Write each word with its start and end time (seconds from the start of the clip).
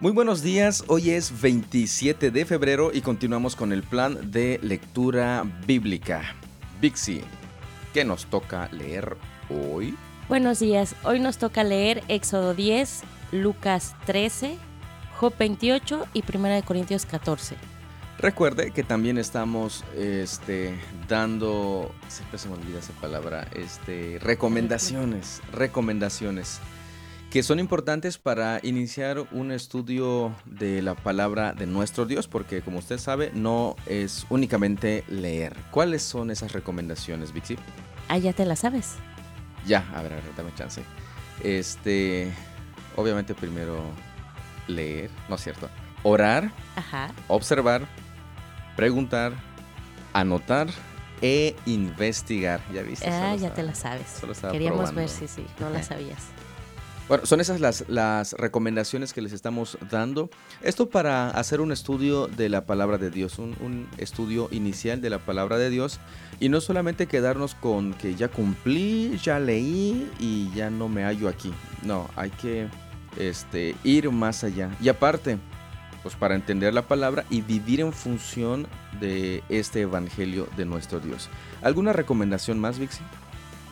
Muy 0.00 0.12
buenos 0.12 0.40
días, 0.40 0.82
hoy 0.86 1.10
es 1.10 1.42
27 1.42 2.30
de 2.30 2.46
febrero 2.46 2.90
y 2.90 3.02
continuamos 3.02 3.54
con 3.54 3.70
el 3.70 3.82
plan 3.82 4.30
de 4.30 4.58
lectura 4.62 5.44
bíblica. 5.66 6.22
Bixi, 6.80 7.20
¿qué 7.92 8.02
nos 8.02 8.24
toca 8.24 8.70
leer 8.72 9.18
hoy? 9.50 9.94
Buenos 10.26 10.58
días, 10.58 10.96
hoy 11.04 11.20
nos 11.20 11.36
toca 11.36 11.64
leer 11.64 12.02
Éxodo 12.08 12.54
10, 12.54 13.02
Lucas 13.32 13.94
13, 14.06 14.56
Job 15.18 15.34
28 15.38 16.06
y 16.14 16.24
1 16.34 16.64
Corintios 16.64 17.04
14. 17.04 17.56
Recuerde 18.16 18.70
que 18.70 18.82
también 18.82 19.18
estamos 19.18 19.84
este, 19.98 20.80
dando, 21.08 21.94
siempre 22.08 22.38
se 22.38 22.48
me 22.48 22.54
olvida 22.54 22.78
esa 22.78 22.94
palabra, 22.94 23.46
este, 23.52 24.18
recomendaciones, 24.18 25.42
recomendaciones 25.52 26.58
que 27.30 27.42
son 27.44 27.60
importantes 27.60 28.18
para 28.18 28.58
iniciar 28.64 29.20
un 29.30 29.52
estudio 29.52 30.34
de 30.46 30.82
la 30.82 30.96
palabra 30.96 31.52
de 31.52 31.66
nuestro 31.66 32.04
Dios, 32.04 32.26
porque 32.26 32.60
como 32.60 32.78
usted 32.78 32.98
sabe, 32.98 33.30
no 33.34 33.76
es 33.86 34.26
únicamente 34.30 35.04
leer. 35.08 35.56
¿Cuáles 35.70 36.02
son 36.02 36.30
esas 36.32 36.52
recomendaciones, 36.52 37.32
Vixi? 37.32 37.56
Ah, 38.08 38.18
ya 38.18 38.32
te 38.32 38.44
las 38.44 38.60
sabes. 38.60 38.94
Ya, 39.64 39.88
a 39.94 40.02
ver, 40.02 40.12
a 40.14 40.16
ver, 40.16 40.24
dame 40.36 40.52
chance. 40.56 40.82
Este, 41.44 42.32
obviamente 42.96 43.34
primero 43.34 43.80
leer, 44.66 45.10
¿no 45.28 45.36
es 45.36 45.42
cierto? 45.42 45.68
Orar, 46.02 46.50
Ajá. 46.74 47.12
observar, 47.28 47.86
preguntar, 48.74 49.34
anotar 50.14 50.66
e 51.22 51.54
investigar. 51.66 52.60
¿Ya 52.74 52.82
viste? 52.82 53.08
Ah, 53.08 53.36
ya 53.36 53.54
te 53.54 53.62
las 53.62 53.78
sabes. 53.78 54.08
solo 54.20 54.32
estaba 54.32 54.52
Queríamos 54.52 54.78
probando. 54.78 55.00
ver 55.02 55.08
si 55.08 55.28
sí, 55.28 55.46
no 55.60 55.70
las 55.70 55.86
sabías. 55.86 56.18
Bueno, 57.10 57.26
son 57.26 57.40
esas 57.40 57.58
las, 57.58 57.88
las 57.88 58.34
recomendaciones 58.34 59.12
que 59.12 59.20
les 59.20 59.32
estamos 59.32 59.76
dando. 59.90 60.30
Esto 60.62 60.90
para 60.90 61.30
hacer 61.30 61.60
un 61.60 61.72
estudio 61.72 62.28
de 62.28 62.48
la 62.48 62.66
palabra 62.66 62.98
de 62.98 63.10
Dios, 63.10 63.40
un, 63.40 63.56
un 63.60 63.88
estudio 63.98 64.46
inicial 64.52 65.00
de 65.00 65.10
la 65.10 65.18
palabra 65.18 65.58
de 65.58 65.70
Dios. 65.70 65.98
Y 66.38 66.50
no 66.50 66.60
solamente 66.60 67.08
quedarnos 67.08 67.56
con 67.56 67.94
que 67.94 68.14
ya 68.14 68.28
cumplí, 68.28 69.18
ya 69.20 69.40
leí 69.40 70.08
y 70.20 70.52
ya 70.54 70.70
no 70.70 70.88
me 70.88 71.02
hallo 71.02 71.28
aquí. 71.28 71.52
No, 71.82 72.08
hay 72.14 72.30
que 72.30 72.68
este, 73.18 73.74
ir 73.82 74.08
más 74.12 74.44
allá. 74.44 74.70
Y 74.80 74.88
aparte, 74.88 75.36
pues 76.04 76.14
para 76.14 76.36
entender 76.36 76.72
la 76.72 76.82
palabra 76.82 77.24
y 77.28 77.40
vivir 77.40 77.80
en 77.80 77.92
función 77.92 78.68
de 79.00 79.42
este 79.48 79.80
evangelio 79.80 80.46
de 80.56 80.64
nuestro 80.64 81.00
Dios. 81.00 81.28
¿Alguna 81.60 81.92
recomendación 81.92 82.60
más, 82.60 82.78
Vixi? 82.78 83.02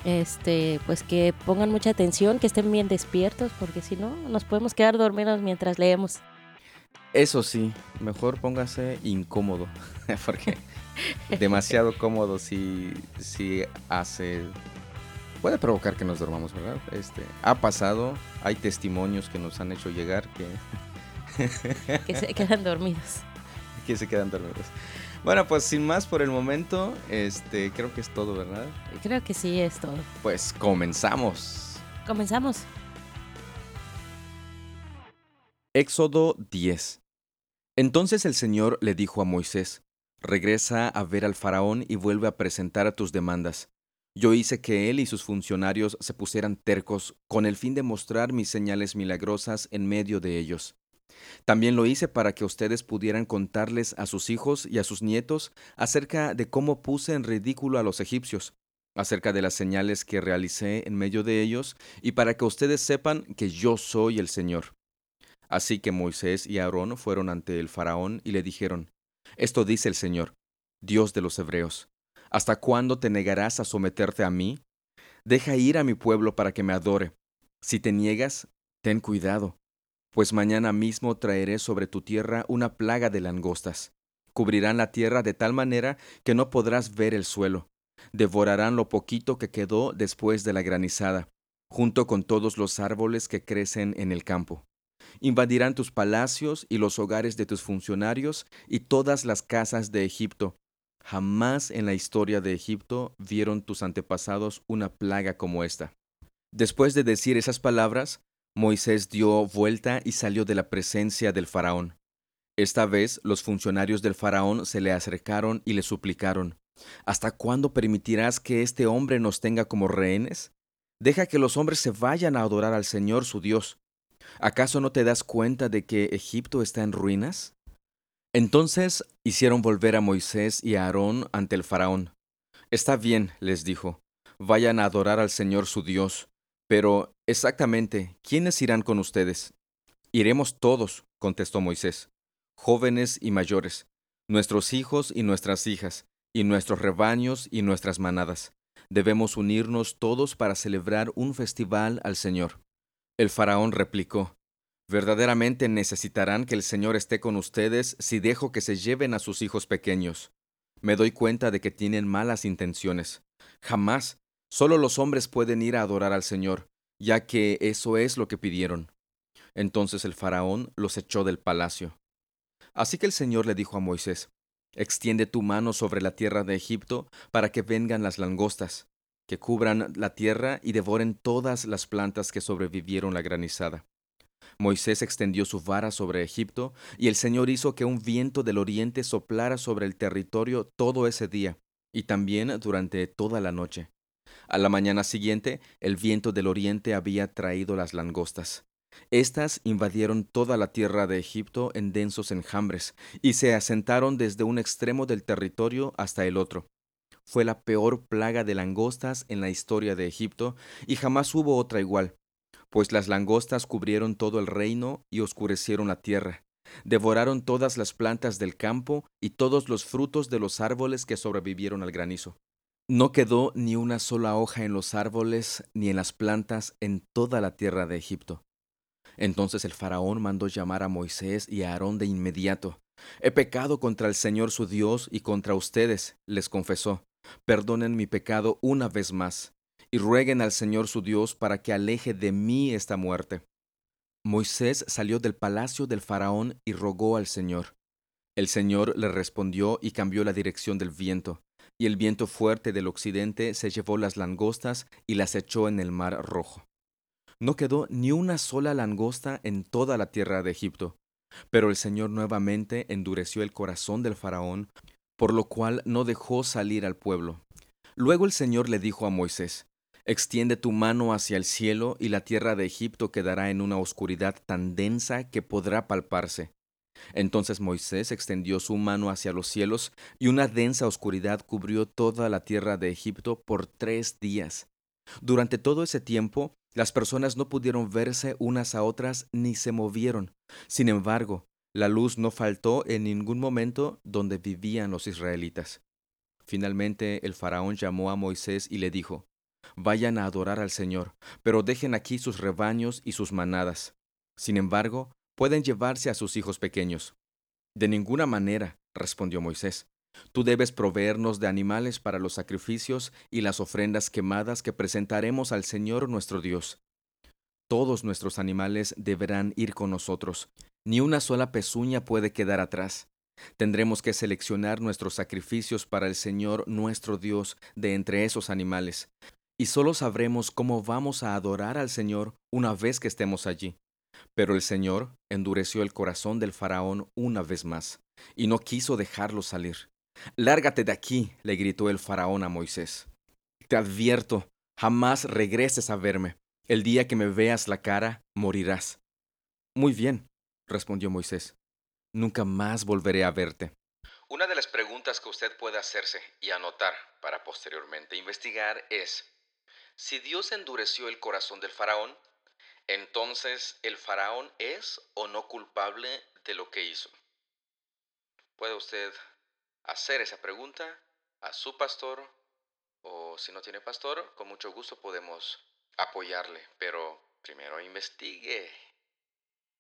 Este, 0.09 0.81
pues 0.87 1.03
que 1.03 1.35
pongan 1.45 1.71
mucha 1.71 1.91
atención, 1.91 2.39
que 2.39 2.47
estén 2.47 2.73
bien 2.73 2.89
despiertos, 2.89 3.53
porque 3.61 3.83
si 3.83 3.95
no, 3.95 4.17
nos 4.31 4.43
podemos 4.43 4.73
quedar 4.73 4.97
dormidos 4.97 5.43
mientras 5.43 5.79
leemos. 5.79 6.21
Eso 7.13 7.43
sí, 7.43 7.75
mejor 8.01 8.41
póngase 8.41 8.99
incómodo, 9.05 9.67
porque 10.25 10.57
demasiado 11.39 11.93
cómodo 11.99 12.39
si, 12.39 12.91
si 13.19 13.65
hace... 13.91 14.47
Puede 15.43 15.59
provocar 15.59 15.95
que 15.95 16.07
nos 16.07 16.21
dormamos, 16.21 16.55
¿verdad? 16.55 16.79
Este, 16.93 17.21
ha 17.43 17.57
pasado, 17.57 18.15
hay 18.43 18.55
testimonios 18.55 19.29
que 19.29 19.39
nos 19.39 19.61
han 19.61 19.73
hecho 19.73 19.91
llegar 19.91 20.27
que, 20.33 20.47
Que 22.07 22.17
se 22.17 22.33
quedan 22.33 22.65
dormidos. 22.65 23.21
que 23.87 23.95
se 23.95 24.07
quedan 24.07 24.31
dormidos. 24.31 24.67
Bueno, 25.25 25.47
pues 25.47 25.65
sin 25.65 25.87
más 25.87 26.07
por 26.07 26.23
el 26.23 26.31
momento, 26.31 26.95
este, 27.11 27.71
creo 27.73 27.93
que 27.93 28.01
es 28.01 28.13
todo, 28.15 28.35
¿verdad? 28.35 28.67
Creo 29.03 29.23
que 29.23 29.35
sí 29.35 29.61
es 29.61 29.79
todo. 29.81 29.97
Pues 30.23 30.55
comenzamos. 30.59 31.77
Comenzamos. 32.07 32.65
Éxodo 35.75 36.35
10 36.51 37.03
Entonces 37.77 38.25
el 38.25 38.35
Señor 38.35 38.79
le 38.81 38.95
dijo 38.95 39.21
a 39.21 39.25
Moisés, 39.25 39.83
Regresa 40.21 40.89
a 40.89 41.05
ver 41.05 41.25
al 41.25 41.35
faraón 41.35 41.85
y 41.87 41.95
vuelve 41.95 42.27
a 42.27 42.37
presentar 42.37 42.87
a 42.87 42.97
tus 42.97 43.13
demandas. 43.13 43.71
Yo 44.17 44.35
hice 44.35 44.61
que 44.61 44.91
él 44.91 44.99
y 44.99 45.07
sus 45.07 45.23
funcionarios 45.23 45.97
se 46.01 46.13
pusieran 46.15 46.57
tercos 46.57 47.15
con 47.29 47.47
el 47.47 47.55
fin 47.55 47.75
de 47.75 47.85
mostrar 47.85 48.33
mis 48.33 48.49
señales 48.49 48.97
milagrosas 48.97 49.69
en 49.71 49.87
medio 49.87 50.19
de 50.19 50.39
ellos. 50.39 50.75
También 51.45 51.77
lo 51.77 51.87
hice 51.87 52.09
para 52.09 52.35
que 52.35 52.45
ustedes 52.45 52.83
pudieran 52.83 53.25
contarles 53.25 53.95
a 53.99 54.07
sus 54.07 54.31
hijos 54.31 54.67
y 54.67 54.79
a 54.79 54.85
sus 54.85 55.03
nietos 55.03 55.53
acerca 55.77 56.35
de 56.35 56.49
cómo 56.49 56.83
puse 56.83 57.15
en 57.15 57.25
ridículo 57.25 57.79
a 57.79 57.83
los 57.83 58.01
egipcios, 58.01 58.55
acerca 58.97 59.33
de 59.33 59.43
las 59.43 59.55
señales 59.55 60.05
que 60.05 60.21
realicé 60.21 60.83
en 60.87 60.95
medio 60.95 61.23
de 61.23 61.41
ellos, 61.41 61.77
y 62.03 62.13
para 62.13 62.37
que 62.37 62.45
ustedes 62.45 62.81
sepan 62.81 63.25
que 63.37 63.51
yo 63.51 63.77
soy 63.77 64.19
el 64.19 64.29
Señor. 64.29 64.75
Así 65.49 65.79
que 65.79 65.93
Moisés 65.93 66.47
y 66.47 66.59
Aarón 66.59 66.97
fueron 66.99 67.29
ante 67.29 67.59
el 67.59 67.69
faraón 67.69 68.21
y 68.25 68.33
le 68.33 68.43
dijeron, 68.43 68.91
Esto 69.37 69.65
dice 69.65 69.89
el 69.89 69.95
Señor, 69.95 70.35
Dios 70.83 71.15
de 71.15 71.23
los 71.23 71.39
Hebreos, 71.39 71.89
¿hasta 72.31 72.57
cuándo 72.57 72.99
te 72.99 73.11
negarás 73.11 73.61
a 73.61 73.65
someterte 73.65 74.25
a 74.25 74.31
mí? 74.31 74.59
Deja 75.25 75.57
ir 75.57 75.79
a 75.79 75.85
mi 75.85 75.95
pueblo 75.95 76.37
para 76.37 76.53
que 76.53 76.63
me 76.63 76.73
adore. 76.73 77.13
Si 77.63 77.81
te 77.81 77.93
niegas, 77.93 78.49
ten 78.83 79.01
cuidado, 79.01 79.58
pues 80.19 80.33
mañana 80.33 80.73
mismo 80.73 81.17
traeré 81.17 81.61
sobre 81.61 81.87
tu 81.87 82.03
tierra 82.03 82.45
una 82.49 82.77
plaga 82.77 83.09
de 83.09 83.21
langostas. 83.21 83.93
Cubrirán 84.33 84.77
la 84.77 84.91
tierra 84.91 85.23
de 85.23 85.33
tal 85.33 85.53
manera 85.53 85.97
que 86.25 86.35
no 86.35 86.51
podrás 86.51 86.97
ver 86.97 87.15
el 87.15 87.25
suelo. 87.25 87.69
Devorarán 88.13 88.75
lo 88.75 88.89
poquito 88.89 89.39
que 89.39 89.51
quedó 89.51 89.93
después 89.93 90.43
de 90.43 90.53
la 90.53 90.63
granizada, 90.63 91.29
junto 91.71 92.09
con 92.09 92.25
todos 92.25 92.59
los 92.59 92.81
árboles 92.81 93.29
que 93.29 93.45
crecen 93.45 93.95
en 93.97 94.11
el 94.11 94.25
campo. 94.25 94.65
Invadirán 95.21 95.77
tus 95.77 95.93
palacios 95.93 96.67
y 96.69 96.79
los 96.79 96.99
hogares 96.99 97.37
de 97.37 97.47
tus 97.47 97.63
funcionarios 97.63 98.45
y 98.67 98.81
todas 98.81 99.25
las 99.25 99.43
casas 99.43 99.93
de 99.93 100.05
Egipto. 100.05 100.57
Jamás 101.05 101.71
en 101.71 101.87
la 101.87 101.95
historia 101.95 102.41
de 102.41 102.55
Egipto 102.55 103.15
vieron 103.19 103.63
tus 103.63 103.85
antepasados 103.85 104.65
una 104.67 104.89
plaga 104.89 105.37
como 105.37 105.63
esta. 105.63 105.93
Después 106.53 106.95
de 106.95 107.05
decir 107.05 107.37
esas 107.37 107.61
palabras, 107.61 108.21
Moisés 108.59 109.09
dio 109.09 109.47
vuelta 109.47 110.01
y 110.05 110.11
salió 110.11 110.45
de 110.45 110.57
la 110.57 110.69
presencia 110.69 111.31
del 111.31 111.47
faraón. 111.47 111.95
Esta 112.59 112.87
vez 112.87 113.21
los 113.23 113.45
funcionarios 113.45 114.03
del 114.03 114.17
faraón 114.17 114.67
se 114.67 114.81
le 114.81 114.91
acercaron 114.91 115.63
y 115.65 115.75
le 115.75 115.83
suplicaron, 115.83 116.59
¿Hasta 117.07 117.31
cuándo 117.31 117.73
permitirás 117.73 118.41
que 118.41 118.63
este 118.63 118.87
hombre 118.87 119.21
nos 119.21 119.39
tenga 119.39 119.67
como 119.67 119.87
rehenes? 119.87 120.51
Deja 121.01 121.27
que 121.27 121.39
los 121.39 121.57
hombres 121.57 121.79
se 121.79 121.93
vayan 121.93 122.37
a 122.37 122.41
adorar 122.41 122.75
al 122.75 122.85
Señor 122.85 123.25
su 123.25 123.41
Dios. 123.41 123.79
¿Acaso 124.41 124.81
no 124.81 124.91
te 124.91 125.05
das 125.05 125.23
cuenta 125.23 125.69
de 125.69 125.85
que 125.85 126.07
Egipto 126.07 126.61
está 126.61 126.83
en 126.83 126.91
ruinas? 126.91 127.55
Entonces 128.35 129.05
hicieron 129.25 129.63
volver 129.63 129.95
a 129.95 130.01
Moisés 130.01 130.65
y 130.65 130.75
a 130.75 130.87
Aarón 130.87 131.29
ante 131.31 131.55
el 131.55 131.63
faraón. 131.63 132.11
Está 132.73 132.97
bien, 132.97 133.31
les 133.39 133.63
dijo, 133.63 134.01
vayan 134.41 134.81
a 134.81 134.85
adorar 134.85 135.21
al 135.21 135.31
Señor 135.31 135.67
su 135.67 135.85
Dios. 135.85 136.29
Pero, 136.69 137.15
exactamente, 137.27 138.17
¿quiénes 138.23 138.61
irán 138.63 138.83
con 138.83 138.99
ustedes? 138.99 139.55
Iremos 140.13 140.59
todos, 140.61 141.07
contestó 141.19 141.61
Moisés, 141.61 142.11
jóvenes 142.57 143.19
y 143.21 143.31
mayores, 143.31 143.87
nuestros 144.29 144.73
hijos 144.73 145.13
y 145.15 145.23
nuestras 145.23 145.67
hijas, 145.67 146.07
y 146.35 146.45
nuestros 146.45 146.81
rebaños 146.81 147.49
y 147.51 147.63
nuestras 147.63 147.99
manadas. 147.99 148.53
Debemos 148.91 149.37
unirnos 149.37 149.99
todos 149.99 150.37
para 150.37 150.55
celebrar 150.55 151.11
un 151.15 151.35
festival 151.35 152.01
al 152.05 152.17
Señor. 152.17 152.61
El 153.19 153.31
faraón 153.31 153.73
replicó, 153.73 154.37
Verdaderamente 154.91 155.69
necesitarán 155.69 156.47
que 156.47 156.55
el 156.55 156.63
Señor 156.63 156.97
esté 156.97 157.21
con 157.21 157.37
ustedes 157.37 157.97
si 157.99 158.21
dejo 158.21 158.53
que 158.53 158.63
se 158.63 158.77
lleven 158.77 159.13
a 159.13 159.19
sus 159.19 159.43
hijos 159.43 159.67
pequeños. 159.67 160.33
Me 160.81 160.97
doy 160.97 161.11
cuenta 161.11 161.51
de 161.51 161.61
que 161.61 161.71
tienen 161.71 162.07
malas 162.09 162.45
intenciones. 162.45 163.23
Jamás. 163.61 164.19
Solo 164.51 164.79
los 164.79 164.99
hombres 164.99 165.29
pueden 165.29 165.61
ir 165.61 165.77
a 165.77 165.83
adorar 165.83 166.15
al 166.15 166.23
Señor, 166.23 166.68
ya 166.99 167.27
que 167.27 167.59
eso 167.61 167.97
es 167.97 168.17
lo 168.17 168.29
que 168.29 168.39
pidieron. 168.39 168.91
Entonces 169.55 170.05
el 170.05 170.15
faraón 170.15 170.73
los 170.77 170.97
echó 170.97 171.25
del 171.25 171.39
palacio. 171.39 171.99
Así 172.75 172.99
que 172.99 173.07
el 173.07 173.13
Señor 173.13 173.47
le 173.47 173.55
dijo 173.55 173.77
a 173.77 173.81
Moisés, 173.81 174.31
Extiende 174.75 175.27
tu 175.27 175.43
mano 175.43 175.73
sobre 175.73 176.01
la 176.01 176.15
tierra 176.15 176.45
de 176.45 176.55
Egipto 176.55 177.09
para 177.33 177.51
que 177.51 177.63
vengan 177.63 178.03
las 178.03 178.19
langostas, 178.19 178.87
que 179.27 179.39
cubran 179.39 179.93
la 179.97 180.15
tierra 180.15 180.61
y 180.63 180.73
devoren 180.73 181.15
todas 181.15 181.65
las 181.65 181.87
plantas 181.87 182.31
que 182.33 182.41
sobrevivieron 182.41 183.15
la 183.15 183.23
granizada. 183.23 183.87
Moisés 184.59 185.03
extendió 185.03 185.45
su 185.45 185.61
vara 185.61 185.91
sobre 185.91 186.23
Egipto, 186.23 186.73
y 186.97 187.09
el 187.09 187.15
Señor 187.15 187.51
hizo 187.51 187.75
que 187.75 187.85
un 187.85 187.99
viento 188.01 188.43
del 188.43 188.59
oriente 188.59 189.05
soplara 189.05 189.57
sobre 189.57 189.87
el 189.87 189.97
territorio 189.97 190.65
todo 190.65 191.07
ese 191.07 191.29
día, 191.29 191.59
y 191.93 192.05
también 192.05 192.59
durante 192.61 193.07
toda 193.07 193.41
la 193.41 193.53
noche. 193.53 193.91
A 194.49 194.59
la 194.59 194.69
mañana 194.69 195.05
siguiente, 195.05 195.61
el 195.81 195.97
viento 195.97 196.33
del 196.33 196.47
oriente 196.47 196.95
había 196.95 197.33
traído 197.33 197.77
las 197.77 197.95
langostas. 197.95 198.65
Estas 199.11 199.61
invadieron 199.65 200.25
toda 200.25 200.57
la 200.57 200.73
tierra 200.73 201.07
de 201.07 201.19
Egipto 201.19 201.71
en 201.75 201.93
densos 201.93 202.31
enjambres, 202.31 202.95
y 203.23 203.35
se 203.35 203.55
asentaron 203.55 204.17
desde 204.17 204.45
un 204.45 204.59
extremo 204.59 205.07
del 205.07 205.23
territorio 205.25 205.93
hasta 205.97 206.27
el 206.27 206.37
otro. 206.37 206.67
Fue 207.25 207.45
la 207.45 207.61
peor 207.61 208.07
plaga 208.07 208.43
de 208.43 208.55
langostas 208.55 209.27
en 209.29 209.41
la 209.41 209.51
historia 209.51 209.95
de 209.95 210.07
Egipto, 210.07 210.57
y 210.87 210.97
jamás 210.97 211.35
hubo 211.35 211.57
otra 211.57 211.81
igual. 211.81 212.15
pues 212.71 212.93
las 212.93 213.09
langostas 213.09 213.67
cubrieron 213.67 214.15
todo 214.15 214.39
el 214.39 214.47
reino 214.47 215.03
y 215.11 215.21
oscurecieron 215.21 215.89
la 215.89 216.01
tierra. 216.01 216.45
Devoraron 216.85 217.43
todas 217.43 217.79
las 217.79 217.95
plantas 217.95 218.39
del 218.39 218.57
campo 218.57 219.07
y 219.23 219.31
todos 219.31 219.69
los 219.69 219.85
frutos 219.85 220.29
de 220.29 220.39
los 220.39 220.61
árboles 220.61 221.07
que 221.07 221.17
sobrevivieron 221.17 221.83
al 221.83 221.93
granizo. 221.93 222.37
No 222.91 223.13
quedó 223.13 223.53
ni 223.55 223.77
una 223.77 223.99
sola 223.99 224.35
hoja 224.37 224.65
en 224.65 224.73
los 224.73 224.95
árboles 224.95 225.63
ni 225.75 225.91
en 225.91 225.97
las 225.97 226.15
plantas 226.15 226.75
en 226.81 227.05
toda 227.15 227.43
la 227.43 227.55
tierra 227.55 227.87
de 227.87 227.97
Egipto. 227.97 228.43
Entonces 229.19 229.67
el 229.67 229.75
faraón 229.75 230.23
mandó 230.23 230.47
llamar 230.47 230.83
a 230.83 230.89
Moisés 230.89 231.47
y 231.51 231.65
a 231.65 231.73
Aarón 231.73 231.99
de 231.99 232.07
inmediato. 232.07 232.81
He 233.21 233.31
pecado 233.31 233.79
contra 233.79 234.09
el 234.09 234.15
Señor 234.15 234.53
su 234.53 234.67
Dios 234.67 235.09
y 235.13 235.21
contra 235.21 235.55
ustedes, 235.55 236.17
les 236.27 236.49
confesó. 236.49 237.03
Perdonen 237.45 237.95
mi 237.95 238.07
pecado 238.07 238.59
una 238.63 238.89
vez 238.89 239.13
más, 239.13 239.53
y 239.91 239.99
rueguen 239.99 240.41
al 240.41 240.53
Señor 240.53 240.89
su 240.89 241.03
Dios 241.03 241.35
para 241.35 241.61
que 241.61 241.75
aleje 241.75 242.15
de 242.15 242.33
mí 242.33 242.73
esta 242.73 242.97
muerte. 242.97 243.43
Moisés 244.25 244.87
salió 244.89 245.19
del 245.19 245.35
palacio 245.35 245.87
del 245.87 246.01
faraón 246.01 246.59
y 246.67 246.73
rogó 246.73 247.19
al 247.19 247.27
Señor. 247.27 247.75
El 248.35 248.49
Señor 248.49 248.97
le 248.97 249.09
respondió 249.09 249.79
y 249.83 249.91
cambió 249.91 250.25
la 250.25 250.33
dirección 250.33 250.79
del 250.79 250.91
viento, 250.91 251.43
y 251.81 251.87
el 251.87 251.97
viento 251.97 252.27
fuerte 252.27 252.73
del 252.73 252.89
occidente 252.89 253.55
se 253.55 253.71
llevó 253.71 253.97
las 253.97 254.17
langostas 254.17 254.87
y 255.07 255.15
las 255.15 255.35
echó 255.35 255.69
en 255.69 255.81
el 255.81 255.93
mar 255.93 256.15
rojo. 256.25 256.65
No 257.41 257.55
quedó 257.55 257.87
ni 257.89 258.11
una 258.11 258.37
sola 258.37 258.75
langosta 258.75 259.41
en 259.45 259.63
toda 259.63 259.97
la 259.97 260.11
tierra 260.11 260.43
de 260.43 260.51
Egipto, 260.51 260.97
pero 261.51 261.71
el 261.71 261.77
Señor 261.77 262.11
nuevamente 262.11 262.87
endureció 262.93 263.43
el 263.43 263.53
corazón 263.53 264.03
del 264.03 264.17
faraón, 264.17 264.69
por 265.17 265.33
lo 265.33 265.45
cual 265.45 265.83
no 265.85 266.05
dejó 266.05 266.43
salir 266.43 266.85
al 266.85 266.97
pueblo. 266.97 267.41
Luego 267.95 268.25
el 268.25 268.33
Señor 268.33 268.69
le 268.69 268.79
dijo 268.79 269.07
a 269.07 269.11
Moisés, 269.11 269.67
Extiende 270.05 270.57
tu 270.57 270.73
mano 270.73 271.13
hacia 271.13 271.37
el 271.37 271.45
cielo 271.45 271.97
y 272.01 272.09
la 272.09 272.23
tierra 272.23 272.57
de 272.57 272.65
Egipto 272.65 273.13
quedará 273.13 273.51
en 273.51 273.61
una 273.61 273.77
oscuridad 273.77 274.37
tan 274.47 274.75
densa 274.75 275.29
que 275.29 275.43
podrá 275.43 275.87
palparse. 275.87 276.51
Entonces 277.13 277.61
Moisés 277.61 278.13
extendió 278.13 278.61
su 278.61 278.77
mano 278.77 279.11
hacia 279.11 279.33
los 279.33 279.47
cielos 279.47 279.93
y 280.19 280.29
una 280.29 280.49
densa 280.49 280.87
oscuridad 280.87 281.45
cubrió 281.45 281.87
toda 281.87 282.29
la 282.29 282.41
tierra 282.41 282.77
de 282.77 282.91
Egipto 282.91 283.41
por 283.41 283.67
tres 283.67 284.19
días. 284.21 284.69
Durante 285.21 285.59
todo 285.59 285.83
ese 285.83 286.01
tiempo, 286.01 286.55
las 286.75 286.93
personas 286.93 287.37
no 287.37 287.49
pudieron 287.49 287.91
verse 287.91 288.37
unas 288.39 288.75
a 288.75 288.83
otras 288.83 289.29
ni 289.33 289.55
se 289.55 289.73
movieron. 289.73 290.33
Sin 290.67 290.89
embargo, 290.89 291.47
la 291.75 291.89
luz 291.89 292.19
no 292.19 292.31
faltó 292.31 292.85
en 292.87 293.05
ningún 293.05 293.41
momento 293.41 294.01
donde 294.05 294.39
vivían 294.39 294.91
los 294.91 295.07
israelitas. 295.07 295.83
Finalmente 296.45 297.25
el 297.27 297.35
faraón 297.35 297.77
llamó 297.77 298.11
a 298.11 298.17
Moisés 298.17 298.67
y 298.71 298.79
le 298.79 298.91
dijo, 298.91 299.27
Vayan 299.77 300.19
a 300.19 300.25
adorar 300.25 300.61
al 300.61 300.71
Señor, 300.71 301.15
pero 301.43 301.63
dejen 301.63 301.95
aquí 301.95 302.19
sus 302.19 302.39
rebaños 302.39 303.03
y 303.05 303.13
sus 303.13 303.33
manadas. 303.33 303.95
Sin 304.37 304.57
embargo, 304.57 305.11
pueden 305.39 305.63
llevarse 305.63 306.11
a 306.11 306.15
sus 306.15 306.37
hijos 306.37 306.59
pequeños. 306.59 307.15
De 307.77 307.87
ninguna 307.87 308.27
manera, 308.27 308.77
respondió 308.93 309.41
Moisés. 309.41 309.87
Tú 310.33 310.43
debes 310.43 310.73
proveernos 310.73 311.39
de 311.39 311.47
animales 311.47 312.01
para 312.01 312.19
los 312.19 312.33
sacrificios 312.33 313.13
y 313.31 313.43
las 313.43 313.61
ofrendas 313.61 314.11
quemadas 314.11 314.65
que 314.65 314.73
presentaremos 314.73 315.53
al 315.53 315.63
Señor 315.63 316.09
nuestro 316.09 316.41
Dios. 316.41 316.81
Todos 317.71 318.03
nuestros 318.03 318.41
animales 318.41 318.97
deberán 318.99 319.53
ir 319.55 319.75
con 319.75 319.91
nosotros. 319.91 320.49
Ni 320.85 320.99
una 320.99 321.21
sola 321.21 321.53
pezuña 321.53 322.05
puede 322.05 322.33
quedar 322.33 322.59
atrás. 322.59 323.07
Tendremos 323.57 324.03
que 324.03 324.15
seleccionar 324.15 324.81
nuestros 324.81 325.15
sacrificios 325.15 325.87
para 325.87 326.09
el 326.09 326.17
Señor 326.17 326.67
nuestro 326.67 327.17
Dios 327.17 327.57
de 327.77 327.95
entre 327.95 328.25
esos 328.25 328.51
animales, 328.51 329.09
y 329.57 329.67
solo 329.67 329.95
sabremos 329.95 330.51
cómo 330.51 330.83
vamos 330.83 331.23
a 331.23 331.37
adorar 331.37 331.79
al 331.79 331.91
Señor 331.91 332.35
una 332.53 332.75
vez 332.75 332.99
que 332.99 333.07
estemos 333.07 333.47
allí. 333.47 333.77
Pero 334.35 334.55
el 334.55 334.63
Señor 334.63 335.15
endureció 335.31 335.83
el 335.83 335.93
corazón 335.93 336.39
del 336.39 336.53
faraón 336.53 337.11
una 337.15 337.43
vez 337.43 337.65
más, 337.65 338.01
y 338.35 338.47
no 338.47 338.59
quiso 338.59 338.97
dejarlo 338.97 339.43
salir. 339.43 339.89
Lárgate 340.37 340.85
de 340.85 340.93
aquí, 340.93 341.33
le 341.43 341.57
gritó 341.57 341.91
el 341.91 341.99
faraón 341.99 342.43
a 342.43 342.49
Moisés. 342.49 343.07
Te 343.69 343.77
advierto, 343.77 344.49
jamás 344.79 345.25
regreses 345.25 345.91
a 345.91 345.97
verme. 345.97 346.37
El 346.67 346.83
día 346.83 347.07
que 347.07 347.17
me 347.17 347.29
veas 347.29 347.69
la 347.69 347.81
cara, 347.83 348.23
morirás. 348.35 349.01
Muy 349.75 349.93
bien, 349.93 350.29
respondió 350.67 351.11
Moisés. 351.11 351.57
Nunca 352.15 352.45
más 352.45 352.85
volveré 352.85 353.25
a 353.25 353.31
verte. 353.31 353.73
Una 354.29 354.47
de 354.47 354.55
las 354.55 354.67
preguntas 354.67 355.21
que 355.21 355.29
usted 355.29 355.57
puede 355.57 355.79
hacerse 355.79 356.21
y 356.41 356.51
anotar 356.51 356.95
para 357.23 357.45
posteriormente 357.45 358.17
investigar 358.17 358.85
es, 358.91 359.25
si 359.97 360.19
Dios 360.19 360.53
endureció 360.53 361.09
el 361.09 361.19
corazón 361.19 361.61
del 361.61 361.71
faraón, 361.71 362.17
entonces 362.89 363.79
el 363.83 363.97
faraón 363.97 364.51
es 364.59 365.01
o 365.15 365.29
no 365.29 365.47
culpable 365.47 366.09
de 366.45 366.55
lo 366.55 366.71
que 366.71 366.85
hizo. 366.85 367.11
Puede 368.57 368.75
usted 368.75 369.13
hacer 369.85 370.21
esa 370.21 370.41
pregunta 370.41 370.85
a 371.41 371.53
su 371.53 371.77
pastor 371.77 372.29
o 373.03 373.39
si 373.39 373.53
no 373.53 373.61
tiene 373.61 373.81
pastor, 373.81 374.35
con 374.35 374.49
mucho 374.49 374.73
gusto 374.73 375.01
podemos 375.01 375.65
apoyarle, 375.97 376.61
pero 376.79 377.21
primero 377.43 377.81
investigue. 377.81 378.69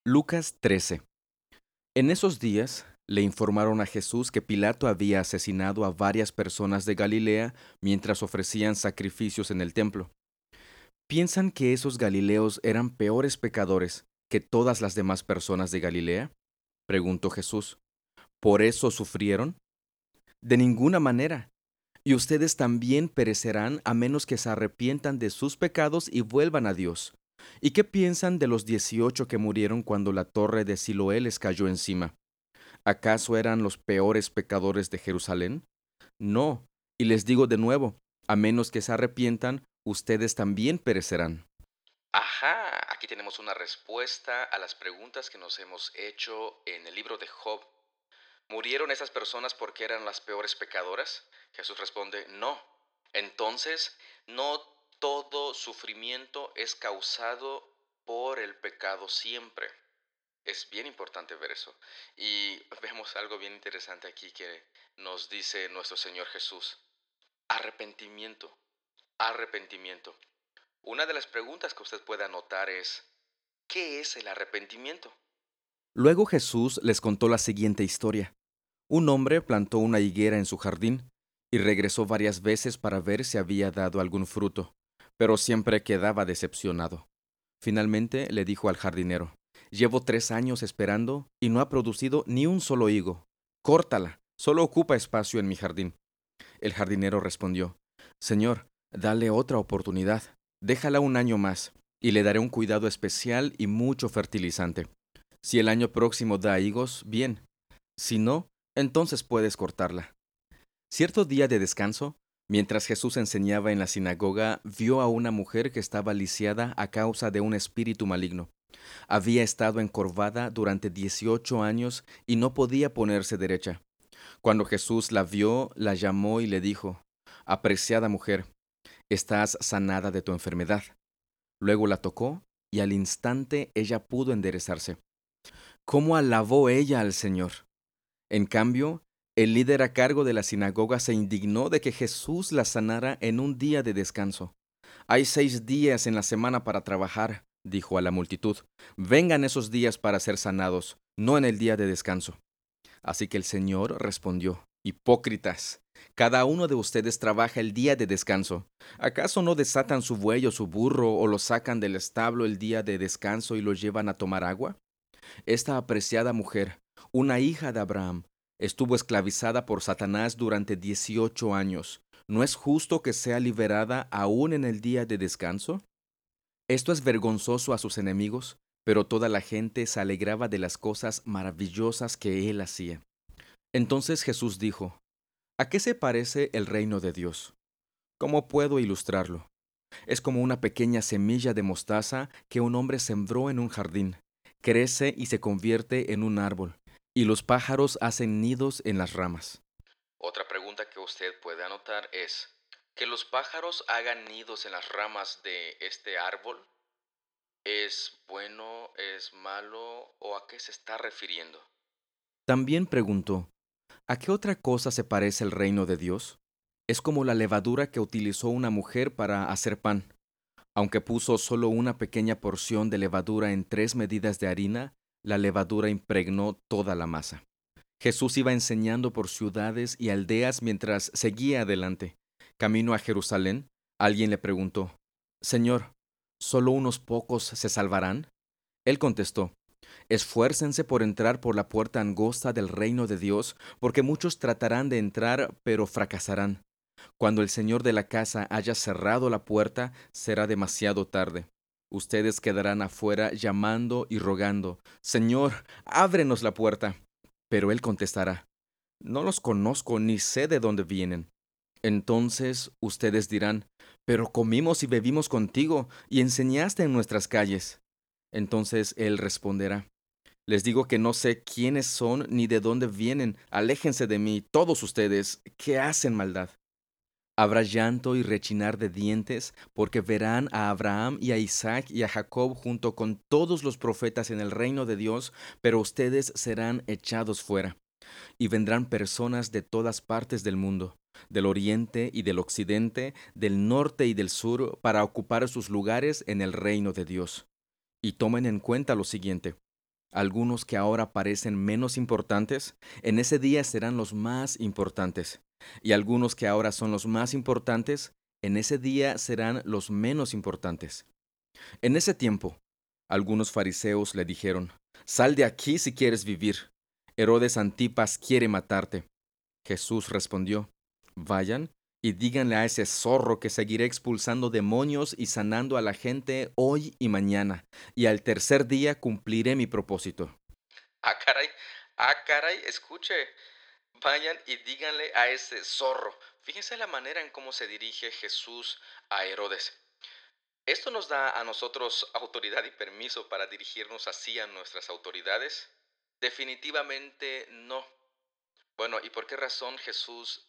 Lucas 0.07 0.55
13. 0.61 1.03
En 1.97 2.11
esos 2.11 2.39
días 2.39 2.87
le 3.09 3.23
informaron 3.23 3.81
a 3.81 3.87
Jesús 3.87 4.31
que 4.31 4.43
Pilato 4.43 4.87
había 4.87 5.21
asesinado 5.21 5.85
a 5.85 5.91
varias 5.91 6.31
personas 6.31 6.85
de 6.85 6.95
Galilea 6.95 7.55
mientras 7.81 8.23
ofrecían 8.23 8.77
sacrificios 8.77 9.51
en 9.51 9.61
el 9.61 9.73
templo. 9.75 10.11
¿Piensan 11.09 11.53
que 11.53 11.73
esos 11.73 11.97
galileos 11.97 12.61
eran 12.63 12.91
peores 12.91 13.39
pecadores 13.39 14.05
que 14.31 14.41
todas 14.41 14.83
las 14.83 14.95
demás 14.95 15.25
personas 15.25 15.71
de 15.71 15.81
Galilea? 15.81 16.33
preguntó 16.87 17.31
Jesús. 17.31 17.79
¿Por 18.41 18.61
eso 18.61 18.91
sufrieron? 18.91 19.57
De 20.43 20.59
ninguna 20.59 21.01
manera. 21.01 21.49
Y 22.05 22.13
ustedes 22.13 22.57
también 22.57 23.09
perecerán 23.09 23.81
a 23.85 23.95
menos 23.95 24.27
que 24.27 24.37
se 24.37 24.51
arrepientan 24.51 25.19
de 25.19 25.31
sus 25.31 25.57
pecados 25.57 26.11
y 26.13 26.21
vuelvan 26.21 26.67
a 26.67 26.75
Dios. 26.75 27.15
¿Y 27.63 27.71
qué 27.71 27.85
piensan 27.85 28.39
de 28.39 28.47
los 28.47 28.67
dieciocho 28.67 29.29
que 29.29 29.39
murieron 29.39 29.83
cuando 29.83 30.13
la 30.13 30.27
torre 30.27 30.67
de 30.67 30.77
Siloé 30.77 31.23
les 31.23 31.39
cayó 31.39 31.69
encima? 31.69 32.15
¿Acaso 32.85 33.39
eran 33.39 33.63
los 33.63 33.79
peores 33.79 34.29
pecadores 34.29 34.91
de 34.91 34.99
Jerusalén? 34.99 35.65
No, 36.21 36.67
y 37.01 37.05
les 37.05 37.25
digo 37.25 37.47
de 37.47 37.57
nuevo, 37.57 37.97
a 38.27 38.37
menos 38.37 38.71
que 38.71 38.83
se 38.83 38.93
arrepientan, 38.93 39.65
ustedes 39.89 40.35
también 40.35 40.79
perecerán. 40.79 41.49
Ajá, 42.13 42.93
aquí 42.93 43.07
tenemos 43.07 43.39
una 43.39 43.55
respuesta 43.55 44.45
a 44.45 44.59
las 44.59 44.75
preguntas 44.75 45.31
que 45.31 45.39
nos 45.39 45.59
hemos 45.59 45.93
hecho 45.95 46.63
en 46.67 46.87
el 46.87 46.95
libro 46.95 47.19
de 47.19 47.27
Job. 47.27 47.65
¿Murieron 48.49 48.91
esas 48.91 49.11
personas 49.11 49.55
porque 49.55 49.85
eran 49.85 50.05
las 50.05 50.21
peores 50.21 50.55
pecadoras? 50.55 51.27
Jesús 51.53 51.79
responde, 51.79 52.27
no. 52.29 52.61
Entonces, 53.13 53.97
no 54.27 54.61
todo 54.99 55.55
sufrimiento 55.55 56.53
es 56.55 56.75
causado 56.75 57.77
por 58.05 58.39
el 58.39 58.57
pecado 58.57 59.09
siempre. 59.09 59.69
Es 60.45 60.69
bien 60.71 60.87
importante 60.87 61.35
ver 61.35 61.53
eso. 61.53 61.79
Y 62.17 62.59
vemos 62.83 63.17
algo 63.17 63.39
bien 63.39 63.55
interesante 63.55 64.09
aquí 64.09 64.31
que 64.33 64.65
nos 64.97 65.29
dice 65.29 65.69
nuestro 65.69 65.97
Señor 65.97 66.27
Jesús. 66.29 66.79
Arrepentimiento. 67.49 68.59
Arrepentimiento. 69.21 70.15
Una 70.85 71.05
de 71.05 71.13
las 71.13 71.27
preguntas 71.27 71.75
que 71.75 71.83
usted 71.83 72.01
puede 72.05 72.25
anotar 72.25 72.71
es, 72.71 73.03
¿qué 73.67 73.99
es 73.99 74.17
el 74.17 74.29
arrepentimiento? 74.29 75.13
Luego 75.97 76.25
Jesús 76.25 76.79
les 76.85 77.01
contó 77.01 77.29
la 77.29 77.39
siguiente 77.39 77.83
historia. 77.83 78.33
Un 78.89 79.09
hombre 79.09 79.43
plantó 79.43 79.79
una 79.79 79.99
higuera 79.99 80.39
en 80.39 80.47
su 80.47 80.57
jardín 80.57 81.11
y 81.53 81.59
regresó 81.59 82.07
varias 82.07 82.43
veces 82.43 82.79
para 82.79 83.01
ver 83.01 83.25
si 83.25 83.39
había 83.39 83.73
dado 83.73 84.01
algún 84.01 84.25
fruto, 84.25 84.73
pero 85.17 85.37
siempre 85.37 85.83
quedaba 85.83 86.25
decepcionado. 86.25 87.09
Finalmente 87.61 88.33
le 88.33 88.45
dijo 88.45 88.69
al 88.69 88.77
jardinero, 88.77 89.35
Llevo 89.71 90.01
tres 90.01 90.31
años 90.31 90.63
esperando 90.63 91.29
y 91.43 91.49
no 91.49 91.61
ha 91.61 91.69
producido 91.69 92.23
ni 92.29 92.47
un 92.47 92.61
solo 92.61 92.89
higo. 92.89 93.27
Córtala, 93.65 94.21
solo 94.39 94.63
ocupa 94.63 94.95
espacio 94.95 95.41
en 95.41 95.49
mi 95.49 95.57
jardín. 95.57 95.97
El 96.61 96.73
jardinero 96.73 97.19
respondió, 97.19 97.77
Señor, 98.21 98.69
dale 98.93 99.31
otra 99.31 99.59
oportunidad, 99.59 100.23
déjala 100.63 101.01
un 101.01 101.17
año 101.17 101.39
más, 101.39 101.73
y 102.03 102.13
le 102.13 102.23
daré 102.23 102.39
un 102.39 102.49
cuidado 102.49 102.87
especial 102.87 103.55
y 103.59 103.67
mucho 103.67 104.09
fertilizante. 104.09 104.87
Si 105.43 105.59
el 105.59 105.69
año 105.69 105.93
próximo 105.93 106.39
da 106.39 106.59
higos, 106.61 107.05
bien. 107.07 107.41
Si 107.99 108.19
no, 108.19 108.49
entonces 108.77 109.23
puedes 109.23 109.57
cortarla. 109.57 110.15
Cierto 110.93 111.25
día 111.25 111.49
de 111.49 111.59
descanso, 111.59 112.17
mientras 112.51 112.87
Jesús 112.87 113.17
enseñaba 113.17 113.73
en 113.73 113.79
la 113.79 113.87
sinagoga, 113.87 114.61
vio 114.65 115.01
a 115.01 115.09
una 115.09 115.31
mujer 115.31 115.73
que 115.73 115.81
estaba 115.81 116.15
lisiada 116.15 116.75
a 116.77 116.91
causa 116.91 117.31
de 117.31 117.41
un 117.41 117.55
espíritu 117.55 118.07
maligno. 118.07 118.49
Había 119.07 119.43
estado 119.43 119.81
encorvada 119.81 120.51
durante 120.51 120.91
dieciocho 120.91 121.63
años 121.63 122.05
y 122.27 122.37
no 122.37 122.55
podía 122.55 122.95
ponerse 122.95 123.37
derecha. 123.37 123.83
Cuando 124.41 124.65
Jesús 124.65 125.13
la 125.13 125.25
vio, 125.25 125.71
la 125.75 125.95
llamó 125.95 126.41
y 126.41 126.47
le 126.47 126.61
dijo, 126.61 127.03
Apreciada 127.45 128.09
mujer, 128.09 128.45
estás 129.11 129.57
sanada 129.61 130.11
de 130.11 130.23
tu 130.23 130.33
enfermedad. 130.33 130.83
Luego 131.61 131.87
la 131.87 131.99
tocó 131.99 132.43
y 132.73 132.81
al 132.81 132.93
instante 132.93 133.71
ella 133.75 134.07
pudo 134.07 134.33
enderezarse. 134.33 134.99
¿Cómo 135.85 136.17
alabó 136.17 136.69
ella 136.69 137.01
al 137.01 137.13
Señor? 137.13 137.53
En 138.31 138.47
cambio, 138.47 139.03
el 139.37 139.55
líder 139.55 139.83
a 139.83 139.93
cargo 139.93 140.25
de 140.25 140.33
la 140.33 140.43
sinagoga 140.43 141.01
se 141.01 141.15
indignó 141.15 141.71
de 141.71 141.81
que 141.81 141.93
Jesús 141.93 142.53
la 142.53 142.65
sanara 142.65 143.17
en 143.21 143.41
un 143.41 143.57
día 143.57 143.83
de 143.83 143.95
descanso. 143.95 144.55
Hay 145.07 145.25
seis 145.25 145.65
días 145.65 146.07
en 146.07 146.15
la 146.15 146.23
semana 146.23 146.65
para 146.65 146.83
trabajar, 146.83 147.45
dijo 147.65 147.97
a 147.97 148.03
la 148.03 148.11
multitud. 148.11 148.59
Vengan 148.97 149.45
esos 149.45 149.71
días 149.71 149.97
para 149.97 150.21
ser 150.21 150.37
sanados, 150.37 150.99
no 151.19 151.39
en 151.39 151.45
el 151.45 151.59
día 151.59 151.77
de 151.77 151.87
descanso. 151.87 152.39
Así 153.03 153.29
que 153.29 153.37
el 153.39 153.45
Señor 153.45 154.03
respondió, 154.03 154.65
Hipócritas, 154.85 155.81
cada 156.15 156.45
uno 156.45 156.69
de 156.69 156.75
ustedes 156.75 157.19
trabaja 157.19 157.61
el 157.61 157.73
día 157.73 157.97
de 157.97 158.07
descanso. 158.07 158.67
¿Acaso 158.99 159.43
no 159.43 159.55
desatan 159.55 160.03
su 160.03 160.17
buey 160.17 160.47
o 160.47 160.51
su 160.51 160.67
burro 160.67 161.15
o 161.15 161.27
lo 161.27 161.39
sacan 161.39 161.81
del 161.81 161.97
establo 161.97 162.45
el 162.45 162.59
día 162.59 162.83
de 162.83 162.99
descanso 162.99 163.57
y 163.57 163.63
lo 163.63 163.73
llevan 163.73 164.09
a 164.09 164.15
tomar 164.15 164.45
agua? 164.45 164.77
Esta 165.47 165.77
apreciada 165.77 166.33
mujer, 166.33 166.79
una 167.13 167.41
hija 167.41 167.73
de 167.73 167.81
Abraham, 167.81 168.25
estuvo 168.61 168.95
esclavizada 168.95 169.67
por 169.67 169.83
Satanás 169.83 170.37
durante 170.37 170.77
dieciocho 170.77 171.55
años. 171.55 172.01
¿No 172.29 172.43
es 172.43 172.55
justo 172.55 173.03
que 173.03 173.13
sea 173.13 173.41
liberada 173.41 174.09
aún 174.11 174.53
en 174.53 174.65
el 174.65 174.81
día 174.81 175.07
de 175.07 175.17
descanso? 175.17 175.83
Esto 176.69 176.93
es 176.93 177.03
vergonzoso 177.03 177.73
a 177.73 177.79
sus 177.79 177.97
enemigos, 177.97 178.59
pero 178.85 179.07
toda 179.07 179.29
la 179.29 179.41
gente 179.41 179.87
se 179.87 180.01
alegraba 180.01 180.49
de 180.49 180.59
las 180.59 180.77
cosas 180.77 181.23
maravillosas 181.25 182.17
que 182.17 182.51
él 182.51 182.61
hacía. 182.61 183.03
Entonces 183.75 184.23
Jesús 184.23 184.59
dijo, 184.59 184.99
¿A 185.61 185.69
qué 185.69 185.81
se 185.81 185.97
parece 185.97 186.51
el 186.53 186.67
reino 186.67 187.01
de 187.01 187.13
Dios? 187.13 187.53
¿Cómo 188.17 188.47
puedo 188.47 188.79
ilustrarlo? 188.79 189.51
Es 190.07 190.21
como 190.21 190.41
una 190.41 190.61
pequeña 190.61 191.03
semilla 191.03 191.53
de 191.53 191.63
mostaza 191.63 192.31
que 192.49 192.61
un 192.61 192.77
hombre 192.77 193.01
sembró 193.01 193.51
en 193.51 193.59
un 193.59 193.69
jardín 193.69 194.17
crece 194.61 195.15
y 195.17 195.27
se 195.27 195.41
convierte 195.41 196.13
en 196.13 196.23
un 196.23 196.39
árbol, 196.39 196.79
y 197.17 197.25
los 197.25 197.43
pájaros 197.43 197.99
hacen 198.01 198.41
nidos 198.41 198.83
en 198.85 198.99
las 198.99 199.13
ramas. 199.15 199.63
Otra 200.19 200.47
pregunta 200.47 200.89
que 200.89 201.01
usted 201.01 201.39
puede 201.41 201.65
anotar 201.65 202.09
es, 202.13 202.55
¿que 202.95 203.07
los 203.07 203.25
pájaros 203.25 203.85
hagan 203.89 204.25
nidos 204.27 204.67
en 204.67 204.73
las 204.73 204.89
ramas 204.91 205.41
de 205.43 205.77
este 205.81 206.19
árbol? 206.19 206.65
¿Es 207.65 208.21
bueno, 208.29 208.93
es 208.97 209.33
malo 209.33 210.15
o 210.19 210.37
a 210.37 210.47
qué 210.47 210.59
se 210.59 210.71
está 210.71 210.99
refiriendo? 210.99 211.61
También 212.47 212.87
preguntó, 212.87 213.49
¿a 214.09 214.19
qué 214.19 214.33
otra 214.33 214.57
cosa 214.57 214.91
se 214.91 215.05
parece 215.05 215.45
el 215.45 215.51
reino 215.51 215.87
de 215.87 215.97
Dios? 215.97 216.39
Es 216.89 217.03
como 217.03 217.25
la 217.25 217.35
levadura 217.35 217.91
que 217.91 218.01
utilizó 218.01 218.49
una 218.49 218.71
mujer 218.71 219.15
para 219.15 219.51
hacer 219.51 219.79
pan. 219.79 220.05
Aunque 220.75 221.01
puso 221.01 221.37
solo 221.39 221.69
una 221.69 221.99
pequeña 221.99 222.41
porción 222.41 222.89
de 222.89 222.99
levadura 222.99 223.53
en 223.53 223.65
tres 223.65 223.95
medidas 223.95 224.39
de 224.41 224.49
harina, 224.49 224.95
la 225.25 225.37
levadura 225.37 225.91
impregnó 225.91 226.59
toda 226.69 226.95
la 226.95 227.07
masa. 227.07 227.45
Jesús 228.01 228.39
iba 228.39 228.53
enseñando 228.53 229.13
por 229.13 229.29
ciudades 229.29 229.97
y 229.99 230.11
aldeas 230.11 230.63
mientras 230.63 231.11
seguía 231.15 231.63
adelante. 231.63 232.17
Camino 232.57 232.95
a 232.95 232.99
Jerusalén, 232.99 233.69
alguien 234.01 234.31
le 234.31 234.39
preguntó, 234.39 234.97
Señor, 235.43 235.93
¿solo 236.41 236.71
unos 236.71 237.01
pocos 237.01 237.43
se 237.43 237.69
salvarán? 237.69 238.29
Él 238.87 238.99
contestó, 238.99 239.53
Esfuércense 240.09 240.85
por 240.85 241.03
entrar 241.03 241.41
por 241.41 241.55
la 241.55 241.69
puerta 241.69 242.01
angosta 242.01 242.53
del 242.53 242.69
reino 242.69 243.07
de 243.07 243.19
Dios, 243.19 243.57
porque 243.81 244.03
muchos 244.03 244.39
tratarán 244.39 244.89
de 244.89 244.99
entrar, 244.99 245.55
pero 245.63 245.87
fracasarán. 245.87 246.63
Cuando 247.17 247.43
el 247.43 247.49
señor 247.49 247.83
de 247.83 247.93
la 247.93 248.09
casa 248.09 248.47
haya 248.51 248.75
cerrado 248.75 249.31
la 249.31 249.45
puerta, 249.45 249.93
será 250.13 250.47
demasiado 250.47 251.07
tarde. 251.07 251.47
Ustedes 251.91 252.41
quedarán 252.41 252.83
afuera 252.83 253.33
llamando 253.33 254.07
y 254.11 254.19
rogando, 254.19 254.79
Señor, 255.01 255.53
ábrenos 255.87 256.43
la 256.43 256.53
puerta. 256.53 256.97
Pero 257.49 257.73
él 257.73 257.81
contestará, 257.81 258.47
No 259.03 259.23
los 259.23 259.41
conozco 259.41 259.99
ni 259.99 260.19
sé 260.19 260.49
de 260.49 260.61
dónde 260.61 260.83
vienen. 260.83 261.31
Entonces 261.83 262.73
ustedes 262.81 263.29
dirán, 263.29 263.65
Pero 264.05 264.33
comimos 264.33 264.83
y 264.83 264.87
bebimos 264.87 265.29
contigo 265.29 265.89
y 266.09 266.21
enseñaste 266.21 266.83
en 266.83 266.93
nuestras 266.93 267.27
calles. 267.27 267.81
Entonces 268.33 268.95
él 268.97 269.19
responderá, 269.19 269.87
Les 270.47 270.65
digo 270.65 270.87
que 270.87 270.99
no 270.99 271.13
sé 271.13 271.43
quiénes 271.43 271.87
son 271.87 272.27
ni 272.31 272.47
de 272.47 272.61
dónde 272.61 272.87
vienen. 272.87 273.37
Aléjense 273.51 274.07
de 274.07 274.19
mí, 274.19 274.43
todos 274.51 274.83
ustedes, 274.83 275.43
que 275.57 275.79
hacen 275.79 276.15
maldad. 276.15 276.51
Habrá 277.39 277.63
llanto 277.63 278.17
y 278.17 278.25
rechinar 278.25 278.79
de 278.79 278.89
dientes, 278.89 279.55
porque 279.73 280.01
verán 280.01 280.49
a 280.51 280.71
Abraham 280.71 281.19
y 281.21 281.31
a 281.31 281.39
Isaac 281.39 281.89
y 281.89 282.03
a 282.03 282.09
Jacob 282.09 282.57
junto 282.57 282.97
con 282.97 283.21
todos 283.29 283.63
los 283.63 283.79
profetas 283.79 284.33
en 284.33 284.41
el 284.41 284.51
reino 284.51 284.87
de 284.87 284.97
Dios, 284.97 285.33
pero 285.61 285.79
ustedes 285.79 286.33
serán 286.35 286.83
echados 286.89 287.41
fuera. 287.43 287.77
Y 288.39 288.49
vendrán 288.49 288.87
personas 288.87 289.53
de 289.53 289.63
todas 289.63 290.01
partes 290.01 290.43
del 290.43 290.57
mundo, 290.57 290.97
del 291.29 291.47
oriente 291.47 292.11
y 292.13 292.23
del 292.23 292.41
occidente, 292.41 293.15
del 293.37 293.69
norte 293.69 294.07
y 294.07 294.15
del 294.15 294.31
sur, 294.31 294.79
para 294.81 295.05
ocupar 295.05 295.49
sus 295.49 295.69
lugares 295.69 296.25
en 296.27 296.43
el 296.43 296.53
reino 296.53 296.93
de 296.93 297.05
Dios. 297.05 297.47
Y 298.03 298.13
tomen 298.13 298.47
en 298.47 298.61
cuenta 298.61 298.95
lo 298.95 299.05
siguiente. 299.05 299.57
Algunos 300.13 300.65
que 300.65 300.77
ahora 300.77 301.13
parecen 301.13 301.57
menos 301.57 301.97
importantes, 301.97 302.77
en 303.03 303.19
ese 303.19 303.39
día 303.39 303.63
serán 303.65 303.97
los 303.97 304.15
más 304.15 304.59
importantes 304.59 305.41
y 305.83 305.93
algunos 305.93 306.35
que 306.35 306.47
ahora 306.47 306.73
son 306.73 306.91
los 306.91 307.07
más 307.07 307.35
importantes, 307.35 308.13
en 308.43 308.57
ese 308.57 308.79
día 308.79 309.19
serán 309.19 309.63
los 309.65 309.91
menos 309.91 310.35
importantes. 310.35 311.07
En 311.83 311.97
ese 311.97 312.15
tiempo, 312.15 312.59
algunos 313.11 313.51
fariseos 313.51 314.15
le 314.15 314.25
dijeron, 314.25 314.73
Sal 315.05 315.35
de 315.35 315.45
aquí 315.45 315.79
si 315.79 315.95
quieres 315.95 316.25
vivir. 316.25 316.71
Herodes 317.17 317.57
Antipas 317.57 318.19
quiere 318.19 318.47
matarte. 318.47 319.05
Jesús 319.67 320.09
respondió, 320.11 320.71
Vayan 321.17 321.71
y 322.03 322.13
díganle 322.13 322.57
a 322.57 322.65
ese 322.65 322.87
zorro 322.87 323.41
que 323.41 323.51
seguiré 323.51 323.85
expulsando 323.85 324.51
demonios 324.51 325.15
y 325.19 325.27
sanando 325.27 325.77
a 325.77 325.83
la 325.83 325.95
gente 325.95 326.53
hoy 326.55 326.95
y 326.99 327.09
mañana, 327.09 327.67
y 327.95 328.07
al 328.07 328.23
tercer 328.23 328.67
día 328.67 329.01
cumpliré 329.01 329.57
mi 329.57 329.67
propósito. 329.67 330.39
Ah, 331.03 331.19
caray, 331.19 331.49
ah, 331.97 332.15
caray, 332.27 332.61
escuche, 332.67 333.15
Vayan 334.01 334.39
y 334.47 334.57
díganle 334.59 335.11
a 335.15 335.29
ese 335.29 335.65
zorro. 335.65 336.17
Fíjense 336.43 336.77
la 336.77 336.87
manera 336.87 337.21
en 337.21 337.31
cómo 337.31 337.53
se 337.53 337.67
dirige 337.67 338.13
Jesús 338.13 338.81
a 339.11 339.25
Herodes. 339.25 339.77
¿Esto 340.67 340.91
nos 340.91 341.09
da 341.09 341.31
a 341.31 341.43
nosotros 341.43 342.09
autoridad 342.15 342.65
y 342.65 342.71
permiso 342.71 343.29
para 343.29 343.47
dirigirnos 343.47 344.07
así 344.07 344.39
a 344.39 344.47
nuestras 344.47 344.89
autoridades? 344.91 345.69
Definitivamente 346.21 347.47
no. 347.51 347.85
Bueno, 348.77 349.01
¿y 349.03 349.11
por 349.11 349.27
qué 349.27 349.37
razón 349.37 349.77
Jesús 349.79 350.47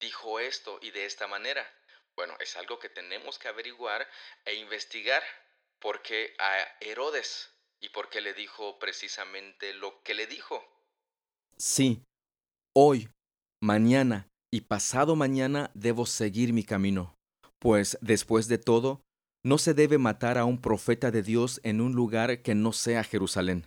dijo 0.00 0.40
esto 0.40 0.78
y 0.82 0.90
de 0.90 1.04
esta 1.04 1.26
manera? 1.26 1.66
Bueno, 2.16 2.34
es 2.40 2.56
algo 2.56 2.78
que 2.78 2.88
tenemos 2.88 3.38
que 3.38 3.48
averiguar 3.48 4.08
e 4.44 4.54
investigar. 4.54 5.22
¿Por 5.78 6.02
qué 6.02 6.34
a 6.38 6.76
Herodes? 6.80 7.50
¿Y 7.80 7.90
por 7.90 8.08
qué 8.08 8.20
le 8.20 8.34
dijo 8.34 8.78
precisamente 8.78 9.72
lo 9.74 10.02
que 10.02 10.14
le 10.14 10.26
dijo? 10.26 10.64
Sí, 11.56 12.02
Hoy, 12.80 13.08
mañana 13.60 14.28
y 14.52 14.60
pasado 14.60 15.16
mañana 15.16 15.72
debo 15.74 16.06
seguir 16.06 16.52
mi 16.52 16.62
camino, 16.62 17.16
pues 17.58 17.98
después 18.00 18.46
de 18.46 18.58
todo, 18.58 19.02
no 19.44 19.58
se 19.58 19.74
debe 19.74 19.98
matar 19.98 20.38
a 20.38 20.44
un 20.44 20.60
profeta 20.60 21.10
de 21.10 21.24
Dios 21.24 21.60
en 21.64 21.80
un 21.80 21.94
lugar 21.94 22.40
que 22.42 22.54
no 22.54 22.72
sea 22.72 23.02
Jerusalén. 23.02 23.66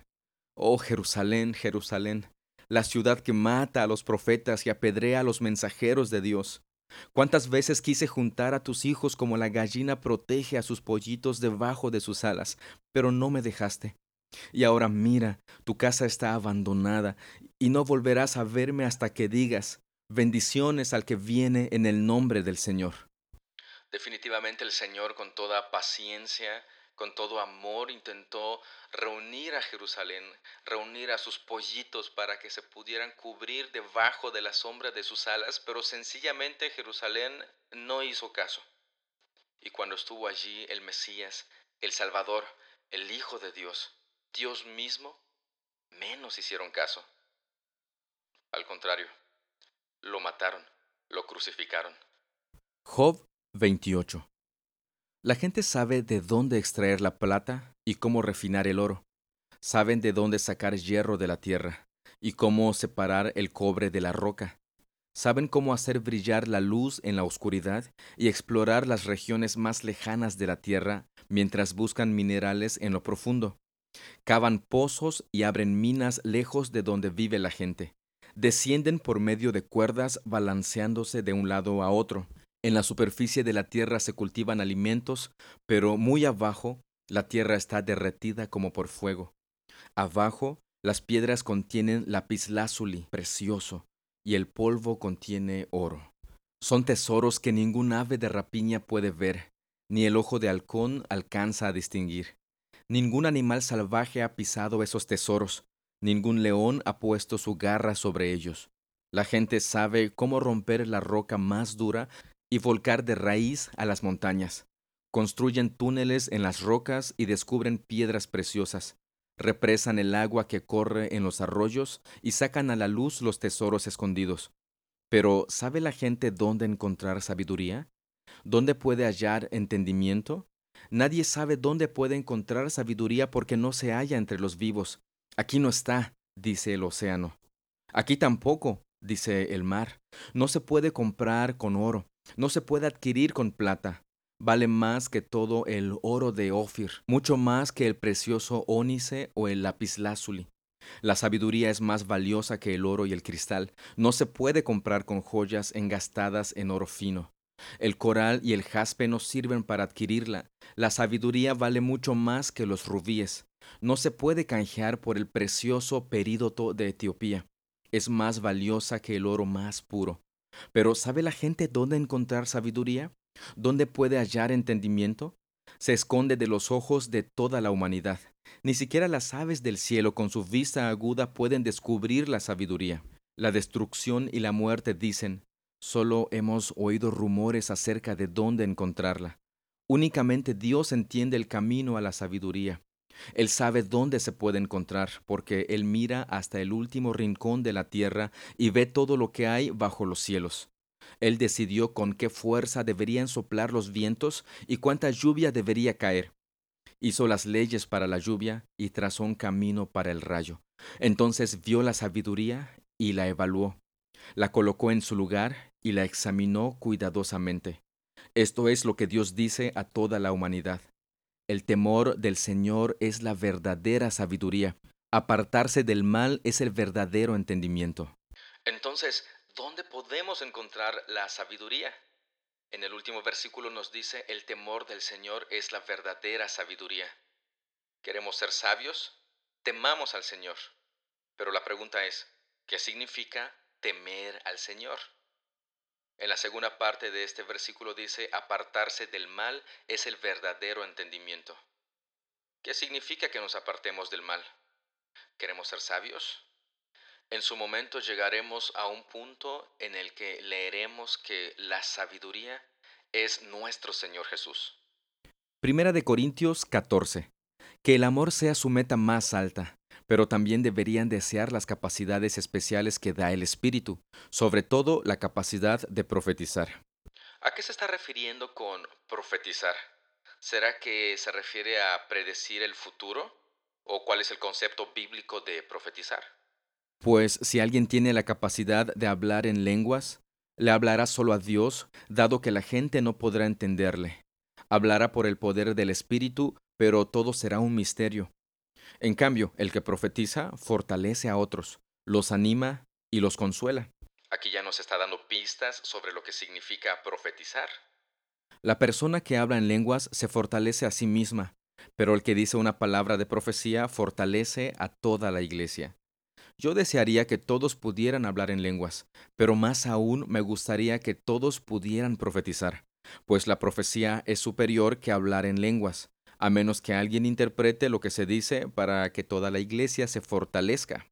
Oh 0.56 0.78
Jerusalén, 0.78 1.52
Jerusalén, 1.52 2.24
la 2.72 2.84
ciudad 2.84 3.20
que 3.20 3.34
mata 3.34 3.82
a 3.82 3.86
los 3.86 4.02
profetas 4.02 4.64
y 4.64 4.70
apedrea 4.70 5.20
a 5.20 5.22
los 5.22 5.42
mensajeros 5.42 6.08
de 6.08 6.22
Dios. 6.22 6.62
¿Cuántas 7.12 7.50
veces 7.50 7.82
quise 7.82 8.06
juntar 8.06 8.54
a 8.54 8.62
tus 8.62 8.86
hijos 8.86 9.14
como 9.14 9.36
la 9.36 9.50
gallina 9.50 10.00
protege 10.00 10.56
a 10.56 10.62
sus 10.62 10.80
pollitos 10.80 11.38
debajo 11.40 11.90
de 11.90 12.00
sus 12.00 12.24
alas, 12.24 12.56
pero 12.90 13.12
no 13.12 13.28
me 13.28 13.42
dejaste? 13.42 13.94
Y 14.52 14.64
ahora 14.64 14.88
mira, 14.88 15.38
tu 15.64 15.76
casa 15.76 16.06
está 16.06 16.32
abandonada 16.32 17.14
y 17.58 17.68
no 17.68 17.84
volverás 17.84 18.38
a 18.38 18.44
verme 18.44 18.86
hasta 18.86 19.12
que 19.12 19.28
digas, 19.28 19.82
bendiciones 20.10 20.94
al 20.94 21.04
que 21.04 21.16
viene 21.16 21.68
en 21.72 21.84
el 21.84 22.06
nombre 22.06 22.42
del 22.42 22.56
Señor. 22.56 22.94
Definitivamente 23.90 24.64
el 24.64 24.72
Señor 24.72 25.14
con 25.14 25.34
toda 25.34 25.70
paciencia, 25.70 26.64
con 27.02 27.16
todo 27.16 27.40
amor 27.40 27.90
intentó 27.90 28.62
reunir 28.92 29.56
a 29.56 29.62
Jerusalén, 29.62 30.24
reunir 30.64 31.10
a 31.10 31.18
sus 31.18 31.36
pollitos 31.36 32.10
para 32.10 32.38
que 32.38 32.48
se 32.48 32.62
pudieran 32.62 33.10
cubrir 33.16 33.72
debajo 33.72 34.30
de 34.30 34.40
la 34.40 34.52
sombra 34.52 34.92
de 34.92 35.02
sus 35.02 35.26
alas, 35.26 35.58
pero 35.58 35.82
sencillamente 35.82 36.70
Jerusalén 36.70 37.44
no 37.72 38.04
hizo 38.04 38.32
caso. 38.32 38.62
Y 39.58 39.70
cuando 39.70 39.96
estuvo 39.96 40.28
allí 40.28 40.64
el 40.68 40.80
Mesías, 40.82 41.48
el 41.80 41.90
Salvador, 41.90 42.44
el 42.92 43.10
Hijo 43.10 43.40
de 43.40 43.50
Dios, 43.50 43.96
Dios 44.32 44.64
mismo, 44.64 45.20
menos 45.88 46.38
hicieron 46.38 46.70
caso. 46.70 47.04
Al 48.52 48.64
contrario, 48.64 49.08
lo 50.02 50.20
mataron, 50.20 50.64
lo 51.08 51.26
crucificaron. 51.26 51.98
Job 52.84 53.26
28. 53.54 54.31
La 55.24 55.36
gente 55.36 55.62
sabe 55.62 56.02
de 56.02 56.20
dónde 56.20 56.58
extraer 56.58 57.00
la 57.00 57.20
plata 57.20 57.76
y 57.84 57.94
cómo 57.94 58.22
refinar 58.22 58.66
el 58.66 58.80
oro. 58.80 59.04
Saben 59.60 60.00
de 60.00 60.12
dónde 60.12 60.40
sacar 60.40 60.74
hierro 60.74 61.16
de 61.16 61.28
la 61.28 61.36
tierra 61.36 61.86
y 62.20 62.32
cómo 62.32 62.74
separar 62.74 63.32
el 63.36 63.52
cobre 63.52 63.90
de 63.90 64.00
la 64.00 64.10
roca. 64.10 64.58
Saben 65.14 65.46
cómo 65.46 65.74
hacer 65.74 66.00
brillar 66.00 66.48
la 66.48 66.60
luz 66.60 67.00
en 67.04 67.14
la 67.14 67.22
oscuridad 67.22 67.84
y 68.16 68.26
explorar 68.26 68.88
las 68.88 69.04
regiones 69.04 69.56
más 69.56 69.84
lejanas 69.84 70.38
de 70.38 70.48
la 70.48 70.56
tierra 70.56 71.06
mientras 71.28 71.74
buscan 71.74 72.16
minerales 72.16 72.76
en 72.82 72.92
lo 72.92 73.04
profundo. 73.04 73.58
Cavan 74.24 74.58
pozos 74.58 75.24
y 75.30 75.44
abren 75.44 75.80
minas 75.80 76.20
lejos 76.24 76.72
de 76.72 76.82
donde 76.82 77.10
vive 77.10 77.38
la 77.38 77.50
gente. 77.50 77.94
Descienden 78.34 78.98
por 78.98 79.20
medio 79.20 79.52
de 79.52 79.62
cuerdas 79.62 80.20
balanceándose 80.24 81.22
de 81.22 81.32
un 81.32 81.48
lado 81.48 81.84
a 81.84 81.90
otro. 81.90 82.26
En 82.64 82.74
la 82.74 82.84
superficie 82.84 83.42
de 83.42 83.52
la 83.52 83.64
tierra 83.64 83.98
se 83.98 84.12
cultivan 84.12 84.60
alimentos, 84.60 85.32
pero 85.66 85.96
muy 85.96 86.24
abajo 86.24 86.80
la 87.08 87.26
tierra 87.26 87.56
está 87.56 87.82
derretida 87.82 88.48
como 88.48 88.72
por 88.72 88.86
fuego. 88.86 89.34
Abajo 89.96 90.60
las 90.84 91.00
piedras 91.00 91.42
contienen 91.42 92.04
lapislázuli 92.06 93.06
precioso 93.10 93.84
y 94.24 94.36
el 94.36 94.46
polvo 94.46 95.00
contiene 95.00 95.66
oro. 95.70 96.12
Son 96.62 96.84
tesoros 96.84 97.40
que 97.40 97.52
ningún 97.52 97.92
ave 97.92 98.18
de 98.18 98.28
rapiña 98.28 98.86
puede 98.86 99.10
ver, 99.10 99.50
ni 99.90 100.06
el 100.06 100.16
ojo 100.16 100.38
de 100.38 100.48
halcón 100.48 101.04
alcanza 101.08 101.66
a 101.66 101.72
distinguir. 101.72 102.36
Ningún 102.88 103.26
animal 103.26 103.62
salvaje 103.62 104.22
ha 104.22 104.36
pisado 104.36 104.84
esos 104.84 105.08
tesoros, 105.08 105.64
ningún 106.00 106.44
león 106.44 106.82
ha 106.84 107.00
puesto 107.00 107.38
su 107.38 107.56
garra 107.56 107.96
sobre 107.96 108.32
ellos. 108.32 108.70
La 109.12 109.24
gente 109.24 109.60
sabe 109.60 110.14
cómo 110.14 110.40
romper 110.40 110.86
la 110.86 111.00
roca 111.00 111.36
más 111.36 111.76
dura 111.76 112.08
y 112.52 112.58
volcar 112.58 113.02
de 113.02 113.14
raíz 113.14 113.70
a 113.78 113.86
las 113.86 114.02
montañas. 114.02 114.66
Construyen 115.10 115.70
túneles 115.70 116.30
en 116.30 116.42
las 116.42 116.60
rocas 116.60 117.14
y 117.16 117.24
descubren 117.24 117.78
piedras 117.78 118.26
preciosas. 118.26 118.98
Represan 119.38 119.98
el 119.98 120.14
agua 120.14 120.48
que 120.48 120.62
corre 120.62 121.16
en 121.16 121.24
los 121.24 121.40
arroyos 121.40 122.02
y 122.20 122.32
sacan 122.32 122.70
a 122.70 122.76
la 122.76 122.88
luz 122.88 123.22
los 123.22 123.38
tesoros 123.38 123.86
escondidos. 123.86 124.52
Pero 125.08 125.46
¿sabe 125.48 125.80
la 125.80 125.92
gente 125.92 126.30
dónde 126.30 126.66
encontrar 126.66 127.22
sabiduría? 127.22 127.88
¿Dónde 128.44 128.74
puede 128.74 129.06
hallar 129.06 129.48
entendimiento? 129.50 130.46
Nadie 130.90 131.24
sabe 131.24 131.56
dónde 131.56 131.88
puede 131.88 132.16
encontrar 132.16 132.70
sabiduría 132.70 133.30
porque 133.30 133.56
no 133.56 133.72
se 133.72 133.92
halla 133.92 134.18
entre 134.18 134.38
los 134.38 134.58
vivos. 134.58 135.00
Aquí 135.38 135.58
no 135.58 135.70
está, 135.70 136.12
dice 136.38 136.74
el 136.74 136.84
océano. 136.84 137.38
Aquí 137.94 138.18
tampoco, 138.18 138.82
dice 139.02 139.54
el 139.54 139.64
mar. 139.64 140.02
No 140.34 140.48
se 140.48 140.60
puede 140.60 140.92
comprar 140.92 141.56
con 141.56 141.76
oro, 141.76 142.06
no 142.36 142.48
se 142.48 142.60
puede 142.60 142.86
adquirir 142.86 143.32
con 143.32 143.52
plata. 143.52 144.02
Vale 144.40 144.66
más 144.66 145.08
que 145.08 145.22
todo 145.22 145.66
el 145.66 145.98
oro 146.02 146.32
de 146.32 146.50
Ofir, 146.50 146.90
mucho 147.06 147.36
más 147.36 147.70
que 147.70 147.86
el 147.86 147.96
precioso 147.96 148.64
ónice 148.66 149.30
o 149.34 149.48
el 149.48 149.62
lapislázuli. 149.62 150.48
La 151.00 151.14
sabiduría 151.14 151.70
es 151.70 151.80
más 151.80 152.06
valiosa 152.06 152.58
que 152.58 152.74
el 152.74 152.84
oro 152.84 153.06
y 153.06 153.12
el 153.12 153.22
cristal. 153.22 153.72
No 153.96 154.10
se 154.10 154.26
puede 154.26 154.64
comprar 154.64 155.04
con 155.04 155.22
joyas 155.22 155.72
engastadas 155.76 156.54
en 156.56 156.72
oro 156.72 156.86
fino. 156.86 157.32
El 157.78 157.96
coral 157.96 158.40
y 158.42 158.52
el 158.54 158.64
jaspe 158.64 159.06
no 159.06 159.20
sirven 159.20 159.62
para 159.62 159.84
adquirirla. 159.84 160.50
La 160.74 160.90
sabiduría 160.90 161.54
vale 161.54 161.80
mucho 161.80 162.16
más 162.16 162.50
que 162.50 162.66
los 162.66 162.86
rubíes. 162.86 163.46
No 163.80 163.96
se 163.96 164.10
puede 164.10 164.46
canjear 164.46 165.00
por 165.00 165.16
el 165.16 165.28
precioso 165.28 166.08
perídoto 166.08 166.74
de 166.74 166.88
Etiopía. 166.88 167.46
Es 167.92 168.08
más 168.08 168.40
valiosa 168.40 169.00
que 169.00 169.16
el 169.16 169.26
oro 169.26 169.44
más 169.44 169.82
puro. 169.82 170.20
Pero 170.72 170.94
¿sabe 170.94 171.22
la 171.22 171.32
gente 171.32 171.68
dónde 171.68 171.96
encontrar 171.96 172.46
sabiduría? 172.46 173.12
¿Dónde 173.56 173.86
puede 173.86 174.18
hallar 174.18 174.52
entendimiento? 174.52 175.34
Se 175.78 175.92
esconde 175.92 176.36
de 176.36 176.46
los 176.46 176.70
ojos 176.70 177.10
de 177.10 177.22
toda 177.22 177.60
la 177.60 177.70
humanidad. 177.70 178.20
Ni 178.62 178.74
siquiera 178.74 179.08
las 179.08 179.34
aves 179.34 179.62
del 179.62 179.78
cielo 179.78 180.14
con 180.14 180.30
su 180.30 180.44
vista 180.44 180.88
aguda 180.88 181.32
pueden 181.32 181.62
descubrir 181.62 182.28
la 182.28 182.40
sabiduría. 182.40 183.02
La 183.38 183.52
destrucción 183.52 184.28
y 184.32 184.40
la 184.40 184.52
muerte 184.52 184.94
dicen, 184.94 185.42
Solo 185.82 186.28
hemos 186.30 186.72
oído 186.76 187.10
rumores 187.10 187.70
acerca 187.70 188.14
de 188.14 188.28
dónde 188.28 188.62
encontrarla. 188.62 189.40
Únicamente 189.90 190.54
Dios 190.54 190.92
entiende 190.92 191.36
el 191.36 191.48
camino 191.48 191.96
a 191.96 192.00
la 192.00 192.12
sabiduría. 192.12 192.80
Él 193.34 193.48
sabe 193.48 193.82
dónde 193.82 194.20
se 194.20 194.32
puede 194.32 194.58
encontrar, 194.58 195.10
porque 195.26 195.66
Él 195.68 195.84
mira 195.84 196.22
hasta 196.22 196.60
el 196.60 196.72
último 196.72 197.12
rincón 197.12 197.62
de 197.62 197.72
la 197.72 197.90
tierra 197.90 198.32
y 198.56 198.70
ve 198.70 198.86
todo 198.86 199.16
lo 199.16 199.32
que 199.32 199.46
hay 199.46 199.70
bajo 199.70 200.04
los 200.04 200.20
cielos. 200.20 200.70
Él 201.20 201.38
decidió 201.38 201.94
con 201.94 202.14
qué 202.14 202.30
fuerza 202.30 202.84
deberían 202.84 203.28
soplar 203.28 203.72
los 203.72 203.92
vientos 203.92 204.44
y 204.66 204.78
cuánta 204.78 205.10
lluvia 205.10 205.52
debería 205.52 205.96
caer. 205.96 206.32
Hizo 207.00 207.26
las 207.26 207.46
leyes 207.46 207.86
para 207.86 208.06
la 208.06 208.18
lluvia 208.18 208.64
y 208.78 208.90
trazó 208.90 209.24
un 209.24 209.34
camino 209.34 209.86
para 209.86 210.10
el 210.10 210.20
rayo. 210.20 210.60
Entonces 210.98 211.60
vio 211.62 211.82
la 211.82 211.94
sabiduría 211.94 212.76
y 212.98 213.12
la 213.12 213.28
evaluó. 213.28 213.76
La 214.34 214.52
colocó 214.52 214.90
en 214.90 215.02
su 215.02 215.16
lugar 215.16 215.72
y 215.82 215.92
la 215.92 216.04
examinó 216.04 216.76
cuidadosamente. 216.78 217.82
Esto 218.34 218.68
es 218.68 218.84
lo 218.84 218.94
que 218.94 219.06
Dios 219.06 219.34
dice 219.34 219.72
a 219.74 219.84
toda 219.84 220.20
la 220.20 220.32
humanidad. 220.32 220.80
El 221.52 221.66
temor 221.66 222.16
del 222.16 222.38
Señor 222.38 222.96
es 222.98 223.20
la 223.20 223.34
verdadera 223.34 224.10
sabiduría. 224.10 224.78
Apartarse 225.12 225.84
del 225.84 226.02
mal 226.02 226.40
es 226.44 226.62
el 226.62 226.70
verdadero 226.70 227.36
entendimiento. 227.36 228.16
Entonces, 228.64 229.28
¿dónde 229.54 229.84
podemos 229.84 230.40
encontrar 230.40 231.04
la 231.08 231.28
sabiduría? 231.28 231.94
En 232.70 232.84
el 232.84 232.94
último 232.94 233.22
versículo 233.22 233.68
nos 233.68 233.92
dice, 233.92 234.24
el 234.28 234.46
temor 234.46 234.86
del 234.86 235.02
Señor 235.02 235.46
es 235.50 235.72
la 235.72 235.80
verdadera 235.80 236.48
sabiduría. 236.48 237.06
¿Queremos 238.00 238.36
ser 238.36 238.50
sabios? 238.50 239.22
Temamos 239.62 240.14
al 240.14 240.22
Señor. 240.22 240.56
Pero 241.36 241.52
la 241.52 241.62
pregunta 241.62 242.02
es, 242.06 242.26
¿qué 242.64 242.78
significa 242.78 243.54
temer 243.80 244.40
al 244.46 244.56
Señor? 244.56 244.98
En 246.22 246.28
la 246.28 246.36
segunda 246.36 246.78
parte 246.78 247.10
de 247.10 247.24
este 247.24 247.42
versículo 247.42 247.94
dice, 247.94 248.30
apartarse 248.32 249.08
del 249.08 249.26
mal 249.26 249.60
es 249.88 250.06
el 250.06 250.14
verdadero 250.14 250.84
entendimiento. 250.84 251.58
¿Qué 252.62 252.74
significa 252.74 253.28
que 253.28 253.40
nos 253.40 253.56
apartemos 253.56 254.08
del 254.08 254.22
mal? 254.22 254.40
¿Queremos 255.36 255.66
ser 255.66 255.80
sabios? 255.80 256.46
En 257.28 257.42
su 257.42 257.56
momento 257.56 257.98
llegaremos 257.98 258.72
a 258.76 258.86
un 258.86 259.02
punto 259.08 259.74
en 259.80 259.96
el 259.96 260.14
que 260.14 260.40
leeremos 260.42 261.18
que 261.18 261.54
la 261.56 261.82
sabiduría 261.82 262.64
es 263.10 263.42
nuestro 263.42 263.92
Señor 263.92 264.24
Jesús. 264.26 264.78
Primera 265.60 265.90
de 265.90 266.04
Corintios 266.04 266.64
14. 266.64 267.32
Que 267.82 267.96
el 267.96 268.04
amor 268.04 268.30
sea 268.30 268.54
su 268.54 268.68
meta 268.68 268.96
más 268.96 269.34
alta 269.34 269.76
pero 270.12 270.28
también 270.28 270.62
deberían 270.62 271.08
desear 271.08 271.52
las 271.52 271.64
capacidades 271.64 272.36
especiales 272.36 272.98
que 272.98 273.14
da 273.14 273.32
el 273.32 273.42
Espíritu, 273.42 273.98
sobre 274.28 274.62
todo 274.62 275.00
la 275.06 275.18
capacidad 275.18 275.80
de 275.88 276.04
profetizar. 276.04 276.84
¿A 277.40 277.54
qué 277.54 277.62
se 277.62 277.72
está 277.72 277.86
refiriendo 277.86 278.52
con 278.52 278.82
profetizar? 279.08 279.74
¿Será 280.38 280.78
que 280.80 281.16
se 281.16 281.32
refiere 281.32 281.80
a 281.80 282.08
predecir 282.10 282.60
el 282.60 282.74
futuro? 282.74 283.22
¿O 283.84 284.04
cuál 284.04 284.20
es 284.20 284.30
el 284.30 284.38
concepto 284.38 284.92
bíblico 284.94 285.40
de 285.40 285.62
profetizar? 285.62 286.22
Pues 286.98 287.38
si 287.40 287.60
alguien 287.60 287.86
tiene 287.86 288.12
la 288.12 288.24
capacidad 288.24 288.94
de 288.94 289.06
hablar 289.06 289.46
en 289.46 289.64
lenguas, 289.64 290.20
le 290.58 290.72
hablará 290.72 291.06
solo 291.06 291.32
a 291.32 291.38
Dios, 291.38 291.88
dado 292.10 292.42
que 292.42 292.50
la 292.50 292.60
gente 292.60 293.00
no 293.00 293.16
podrá 293.16 293.46
entenderle. 293.46 294.20
Hablará 294.68 295.10
por 295.10 295.26
el 295.26 295.38
poder 295.38 295.74
del 295.74 295.88
Espíritu, 295.88 296.58
pero 296.76 297.06
todo 297.06 297.32
será 297.32 297.60
un 297.60 297.74
misterio. 297.74 298.30
En 299.00 299.14
cambio, 299.14 299.52
el 299.56 299.72
que 299.72 299.80
profetiza 299.80 300.52
fortalece 300.56 301.28
a 301.28 301.36
otros, 301.36 301.80
los 302.06 302.32
anima 302.32 302.84
y 303.12 303.20
los 303.20 303.36
consuela. 303.36 303.90
Aquí 304.30 304.50
ya 304.50 304.62
nos 304.62 304.80
está 304.80 304.96
dando 304.96 305.26
pistas 305.28 305.80
sobre 305.82 306.12
lo 306.12 306.22
que 306.22 306.32
significa 306.32 307.02
profetizar. 307.04 307.68
La 308.62 308.78
persona 308.78 309.20
que 309.20 309.36
habla 309.36 309.58
en 309.58 309.68
lenguas 309.68 310.08
se 310.12 310.28
fortalece 310.28 310.86
a 310.86 310.90
sí 310.90 311.06
misma, 311.06 311.54
pero 311.96 312.14
el 312.14 312.22
que 312.22 312.34
dice 312.34 312.56
una 312.56 312.78
palabra 312.78 313.16
de 313.16 313.26
profecía 313.26 313.88
fortalece 313.88 314.72
a 314.78 314.88
toda 314.88 315.30
la 315.30 315.42
iglesia. 315.42 315.96
Yo 316.58 316.74
desearía 316.74 317.26
que 317.26 317.38
todos 317.38 317.76
pudieran 317.76 318.24
hablar 318.24 318.50
en 318.50 318.62
lenguas, 318.62 319.06
pero 319.36 319.54
más 319.54 319.86
aún 319.86 320.24
me 320.28 320.40
gustaría 320.40 321.00
que 321.00 321.14
todos 321.14 321.60
pudieran 321.60 322.16
profetizar, 322.16 322.84
pues 323.26 323.46
la 323.46 323.58
profecía 323.58 324.22
es 324.26 324.38
superior 324.38 325.00
que 325.00 325.12
hablar 325.12 325.44
en 325.44 325.60
lenguas 325.60 326.12
a 326.42 326.50
menos 326.50 326.82
que 326.82 326.92
alguien 326.92 327.24
interprete 327.24 327.88
lo 327.88 328.00
que 328.00 328.10
se 328.10 328.26
dice 328.26 328.66
para 328.66 329.12
que 329.12 329.22
toda 329.22 329.52
la 329.52 329.60
iglesia 329.60 330.08
se 330.08 330.20
fortalezca. 330.20 331.06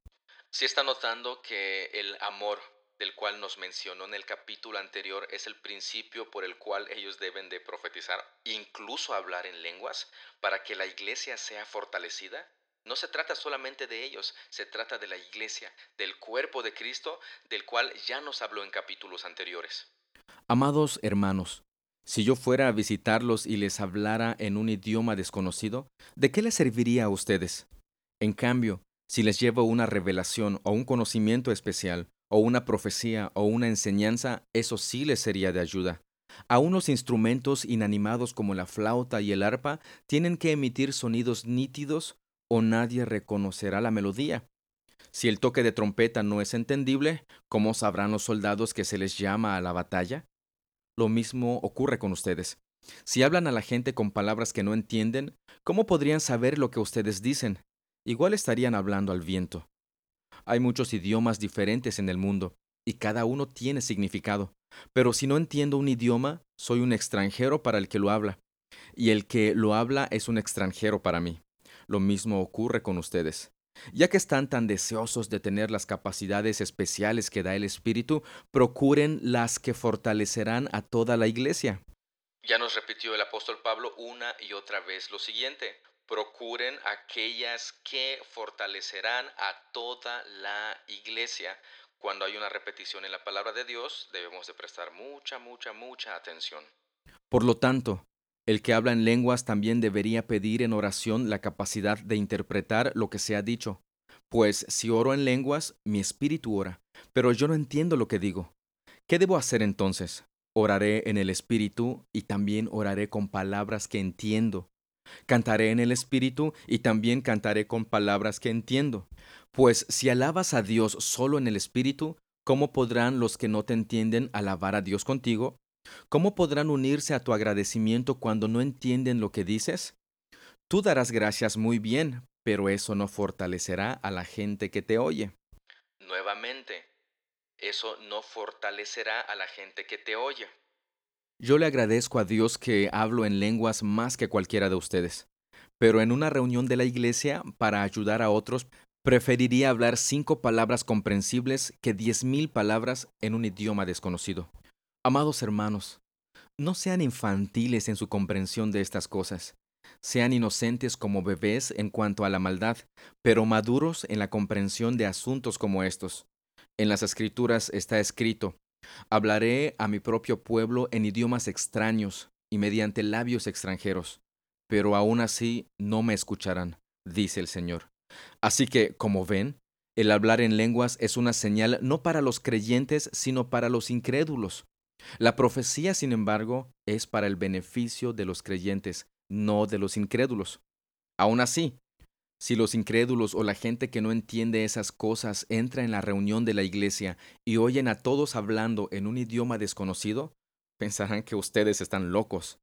Si 0.50 0.64
está 0.64 0.82
notando 0.82 1.40
que 1.40 1.84
el 1.94 2.16
amor 2.20 2.58
del 2.98 3.14
cual 3.14 3.38
nos 3.38 3.56
mencionó 3.56 4.06
en 4.06 4.14
el 4.14 4.24
capítulo 4.24 4.80
anterior 4.80 5.28
es 5.30 5.46
el 5.46 5.54
principio 5.60 6.28
por 6.32 6.44
el 6.44 6.58
cual 6.58 6.90
ellos 6.90 7.20
deben 7.20 7.48
de 7.48 7.60
profetizar, 7.60 8.18
incluso 8.42 9.14
hablar 9.14 9.46
en 9.46 9.62
lenguas, 9.62 10.10
para 10.40 10.64
que 10.64 10.74
la 10.74 10.86
iglesia 10.86 11.36
sea 11.36 11.64
fortalecida. 11.64 12.44
No 12.84 12.96
se 12.96 13.06
trata 13.06 13.36
solamente 13.36 13.86
de 13.86 14.02
ellos, 14.02 14.34
se 14.48 14.66
trata 14.66 14.98
de 14.98 15.06
la 15.06 15.16
iglesia, 15.16 15.72
del 15.96 16.18
cuerpo 16.18 16.60
de 16.64 16.74
Cristo, 16.74 17.20
del 17.48 17.64
cual 17.64 17.92
ya 18.04 18.20
nos 18.20 18.42
habló 18.42 18.64
en 18.64 18.70
capítulos 18.70 19.24
anteriores. 19.24 19.92
Amados 20.48 20.98
hermanos, 21.04 21.62
Si 22.06 22.24
yo 22.24 22.34
fuera 22.36 22.68
a 22.68 22.72
visitarlos 22.72 23.46
y 23.46 23.56
les 23.56 23.80
hablara 23.80 24.34
en 24.38 24.56
un 24.56 24.68
idioma 24.68 25.16
desconocido, 25.16 25.88
¿de 26.16 26.30
qué 26.30 26.42
les 26.42 26.54
serviría 26.54 27.04
a 27.04 27.08
ustedes? 27.08 27.68
En 28.20 28.32
cambio, 28.32 28.82
si 29.08 29.22
les 29.22 29.40
llevo 29.40 29.62
una 29.62 29.86
revelación 29.86 30.60
o 30.62 30.72
un 30.72 30.84
conocimiento 30.84 31.52
especial, 31.52 32.08
o 32.30 32.38
una 32.38 32.64
profecía 32.64 33.32
o 33.34 33.44
una 33.44 33.66
enseñanza, 33.66 34.44
eso 34.54 34.78
sí 34.78 35.04
les 35.04 35.20
sería 35.20 35.52
de 35.52 35.60
ayuda. 35.60 36.00
Aún 36.48 36.72
los 36.72 36.88
instrumentos 36.88 37.64
inanimados 37.64 38.32
como 38.34 38.54
la 38.54 38.66
flauta 38.66 39.20
y 39.20 39.32
el 39.32 39.42
arpa 39.42 39.80
tienen 40.06 40.36
que 40.36 40.52
emitir 40.52 40.92
sonidos 40.92 41.44
nítidos 41.44 42.16
o 42.48 42.62
nadie 42.62 43.04
reconocerá 43.04 43.80
la 43.80 43.90
melodía. 43.90 44.44
Si 45.10 45.28
el 45.28 45.40
toque 45.40 45.62
de 45.62 45.72
trompeta 45.72 46.22
no 46.22 46.40
es 46.40 46.54
entendible, 46.54 47.24
¿cómo 47.48 47.74
sabrán 47.74 48.12
los 48.12 48.22
soldados 48.22 48.74
que 48.74 48.84
se 48.84 48.96
les 48.96 49.18
llama 49.18 49.56
a 49.56 49.60
la 49.60 49.72
batalla? 49.72 50.24
Lo 51.00 51.08
mismo 51.08 51.56
ocurre 51.62 51.98
con 51.98 52.12
ustedes. 52.12 52.58
Si 53.04 53.22
hablan 53.22 53.46
a 53.46 53.52
la 53.52 53.62
gente 53.62 53.94
con 53.94 54.10
palabras 54.10 54.52
que 54.52 54.62
no 54.62 54.74
entienden, 54.74 55.34
¿cómo 55.64 55.86
podrían 55.86 56.20
saber 56.20 56.58
lo 56.58 56.70
que 56.70 56.78
ustedes 56.78 57.22
dicen? 57.22 57.58
Igual 58.06 58.34
estarían 58.34 58.74
hablando 58.74 59.10
al 59.10 59.22
viento. 59.22 59.66
Hay 60.44 60.60
muchos 60.60 60.92
idiomas 60.92 61.38
diferentes 61.38 61.98
en 61.98 62.10
el 62.10 62.18
mundo, 62.18 62.54
y 62.86 62.98
cada 62.98 63.24
uno 63.24 63.48
tiene 63.48 63.80
significado. 63.80 64.52
Pero 64.92 65.14
si 65.14 65.26
no 65.26 65.38
entiendo 65.38 65.78
un 65.78 65.88
idioma, 65.88 66.42
soy 66.58 66.80
un 66.80 66.92
extranjero 66.92 67.62
para 67.62 67.78
el 67.78 67.88
que 67.88 67.98
lo 67.98 68.10
habla, 68.10 68.38
y 68.94 69.08
el 69.08 69.24
que 69.26 69.54
lo 69.54 69.72
habla 69.74 70.06
es 70.10 70.28
un 70.28 70.36
extranjero 70.36 71.02
para 71.02 71.22
mí. 71.22 71.40
Lo 71.86 71.98
mismo 71.98 72.42
ocurre 72.42 72.82
con 72.82 72.98
ustedes. 72.98 73.52
Ya 73.92 74.08
que 74.08 74.16
están 74.16 74.48
tan 74.48 74.66
deseosos 74.66 75.30
de 75.30 75.40
tener 75.40 75.70
las 75.70 75.86
capacidades 75.86 76.60
especiales 76.60 77.30
que 77.30 77.42
da 77.42 77.54
el 77.54 77.64
Espíritu, 77.64 78.22
procuren 78.50 79.18
las 79.22 79.58
que 79.58 79.74
fortalecerán 79.74 80.68
a 80.72 80.82
toda 80.82 81.16
la 81.16 81.26
iglesia. 81.26 81.82
Ya 82.42 82.58
nos 82.58 82.74
repitió 82.74 83.14
el 83.14 83.20
apóstol 83.20 83.60
Pablo 83.62 83.94
una 83.96 84.34
y 84.40 84.52
otra 84.52 84.80
vez 84.80 85.10
lo 85.10 85.18
siguiente. 85.18 85.80
Procuren 86.06 86.78
aquellas 86.84 87.72
que 87.84 88.20
fortalecerán 88.30 89.26
a 89.36 89.70
toda 89.72 90.24
la 90.24 90.82
iglesia. 90.88 91.56
Cuando 91.98 92.24
hay 92.24 92.36
una 92.36 92.48
repetición 92.48 93.04
en 93.04 93.12
la 93.12 93.22
palabra 93.22 93.52
de 93.52 93.64
Dios, 93.64 94.08
debemos 94.12 94.46
de 94.46 94.54
prestar 94.54 94.90
mucha, 94.92 95.38
mucha, 95.38 95.72
mucha 95.72 96.16
atención. 96.16 96.64
Por 97.28 97.44
lo 97.44 97.58
tanto, 97.58 98.06
el 98.50 98.62
que 98.62 98.74
habla 98.74 98.90
en 98.90 99.04
lenguas 99.04 99.44
también 99.44 99.80
debería 99.80 100.26
pedir 100.26 100.62
en 100.62 100.72
oración 100.72 101.30
la 101.30 101.40
capacidad 101.40 101.98
de 102.00 102.16
interpretar 102.16 102.90
lo 102.96 103.08
que 103.08 103.20
se 103.20 103.36
ha 103.36 103.42
dicho. 103.42 103.80
Pues 104.28 104.66
si 104.68 104.90
oro 104.90 105.14
en 105.14 105.24
lenguas, 105.24 105.76
mi 105.86 106.00
espíritu 106.00 106.56
ora, 106.56 106.80
pero 107.12 107.30
yo 107.30 107.46
no 107.46 107.54
entiendo 107.54 107.96
lo 107.96 108.08
que 108.08 108.18
digo. 108.18 108.52
¿Qué 109.08 109.20
debo 109.20 109.36
hacer 109.36 109.62
entonces? 109.62 110.24
Oraré 110.52 111.08
en 111.08 111.16
el 111.16 111.30
espíritu 111.30 112.04
y 112.12 112.22
también 112.22 112.68
oraré 112.72 113.08
con 113.08 113.28
palabras 113.28 113.86
que 113.86 114.00
entiendo. 114.00 114.68
Cantaré 115.26 115.70
en 115.70 115.78
el 115.78 115.92
espíritu 115.92 116.52
y 116.66 116.80
también 116.80 117.20
cantaré 117.20 117.68
con 117.68 117.84
palabras 117.84 118.40
que 118.40 118.50
entiendo. 118.50 119.06
Pues 119.52 119.86
si 119.88 120.08
alabas 120.08 120.54
a 120.54 120.62
Dios 120.62 120.96
solo 120.98 121.38
en 121.38 121.46
el 121.46 121.56
Espíritu, 121.56 122.16
¿cómo 122.44 122.72
podrán 122.72 123.20
los 123.20 123.38
que 123.38 123.48
no 123.48 123.64
te 123.64 123.74
entienden 123.74 124.30
alabar 124.32 124.74
a 124.74 124.82
Dios 124.82 125.04
contigo? 125.04 125.56
¿Cómo 126.08 126.34
podrán 126.34 126.70
unirse 126.70 127.14
a 127.14 127.22
tu 127.22 127.32
agradecimiento 127.32 128.18
cuando 128.18 128.48
no 128.48 128.60
entienden 128.60 129.20
lo 129.20 129.32
que 129.32 129.44
dices? 129.44 129.94
Tú 130.68 130.82
darás 130.82 131.10
gracias 131.10 131.56
muy 131.56 131.78
bien, 131.78 132.22
pero 132.44 132.68
eso 132.68 132.94
no 132.94 133.08
fortalecerá 133.08 133.92
a 133.92 134.10
la 134.10 134.24
gente 134.24 134.70
que 134.70 134.82
te 134.82 134.98
oye. 134.98 135.32
Nuevamente, 136.00 136.86
eso 137.58 137.96
no 138.08 138.22
fortalecerá 138.22 139.20
a 139.20 139.34
la 139.34 139.46
gente 139.46 139.86
que 139.86 139.98
te 139.98 140.16
oye. 140.16 140.46
Yo 141.40 141.58
le 141.58 141.66
agradezco 141.66 142.18
a 142.18 142.24
Dios 142.24 142.58
que 142.58 142.90
hablo 142.92 143.24
en 143.24 143.40
lenguas 143.40 143.82
más 143.82 144.16
que 144.16 144.28
cualquiera 144.28 144.68
de 144.68 144.74
ustedes, 144.74 145.26
pero 145.78 146.00
en 146.00 146.12
una 146.12 146.30
reunión 146.30 146.66
de 146.66 146.76
la 146.76 146.84
iglesia, 146.84 147.42
para 147.58 147.82
ayudar 147.82 148.20
a 148.20 148.30
otros, 148.30 148.66
Preferiría 149.02 149.70
hablar 149.70 149.96
cinco 149.96 150.42
palabras 150.42 150.84
comprensibles 150.84 151.72
que 151.80 151.94
diez 151.94 152.22
mil 152.22 152.50
palabras 152.50 153.08
en 153.22 153.34
un 153.34 153.46
idioma 153.46 153.86
desconocido. 153.86 154.50
Amados 155.02 155.42
hermanos, 155.42 156.02
no 156.60 156.74
sean 156.74 157.00
infantiles 157.00 157.88
en 157.88 157.96
su 157.96 158.08
comprensión 158.08 158.70
de 158.70 158.82
estas 158.82 159.08
cosas. 159.08 159.54
Sean 160.02 160.34
inocentes 160.34 160.98
como 160.98 161.22
bebés 161.22 161.72
en 161.76 161.88
cuanto 161.88 162.26
a 162.26 162.28
la 162.28 162.38
maldad, 162.38 162.76
pero 163.24 163.46
maduros 163.46 164.04
en 164.10 164.18
la 164.18 164.28
comprensión 164.28 164.98
de 164.98 165.06
asuntos 165.06 165.56
como 165.56 165.84
estos. 165.84 166.26
En 166.78 166.90
las 166.90 167.02
escrituras 167.02 167.70
está 167.70 167.98
escrito, 167.98 168.56
Hablaré 169.10 169.74
a 169.78 169.88
mi 169.88 170.00
propio 170.00 170.42
pueblo 170.42 170.88
en 170.90 171.06
idiomas 171.06 171.48
extraños 171.48 172.28
y 172.52 172.58
mediante 172.58 173.02
labios 173.02 173.46
extranjeros, 173.46 174.20
pero 174.68 174.96
aún 174.96 175.20
así 175.20 175.66
no 175.80 176.02
me 176.02 176.12
escucharán, 176.12 176.76
dice 177.06 177.40
el 177.40 177.48
Señor. 177.48 177.88
Así 178.42 178.66
que, 178.66 178.94
como 178.94 179.24
ven, 179.24 179.56
el 179.96 180.10
hablar 180.10 180.42
en 180.42 180.58
lenguas 180.58 180.98
es 181.00 181.16
una 181.16 181.32
señal 181.32 181.78
no 181.80 182.02
para 182.02 182.20
los 182.20 182.38
creyentes, 182.38 183.08
sino 183.12 183.48
para 183.48 183.70
los 183.70 183.90
incrédulos. 183.90 184.66
La 185.18 185.36
profecía, 185.36 185.94
sin 185.94 186.12
embargo, 186.12 186.70
es 186.86 187.06
para 187.06 187.26
el 187.26 187.36
beneficio 187.36 188.12
de 188.12 188.24
los 188.24 188.42
creyentes, 188.42 189.06
no 189.30 189.66
de 189.66 189.78
los 189.78 189.96
incrédulos. 189.96 190.60
Aún 191.18 191.40
así, 191.40 191.78
si 192.40 192.56
los 192.56 192.74
incrédulos 192.74 193.34
o 193.34 193.44
la 193.44 193.54
gente 193.54 193.90
que 193.90 194.00
no 194.00 194.12
entiende 194.12 194.64
esas 194.64 194.92
cosas 194.92 195.44
entra 195.50 195.84
en 195.84 195.90
la 195.90 196.00
reunión 196.00 196.46
de 196.46 196.54
la 196.54 196.62
iglesia 196.62 197.18
y 197.46 197.58
oyen 197.58 197.86
a 197.86 197.96
todos 197.96 198.34
hablando 198.34 198.88
en 198.92 199.06
un 199.06 199.18
idioma 199.18 199.58
desconocido, 199.58 200.32
pensarán 200.78 201.22
que 201.22 201.36
ustedes 201.36 201.82
están 201.82 202.12
locos. 202.12 202.58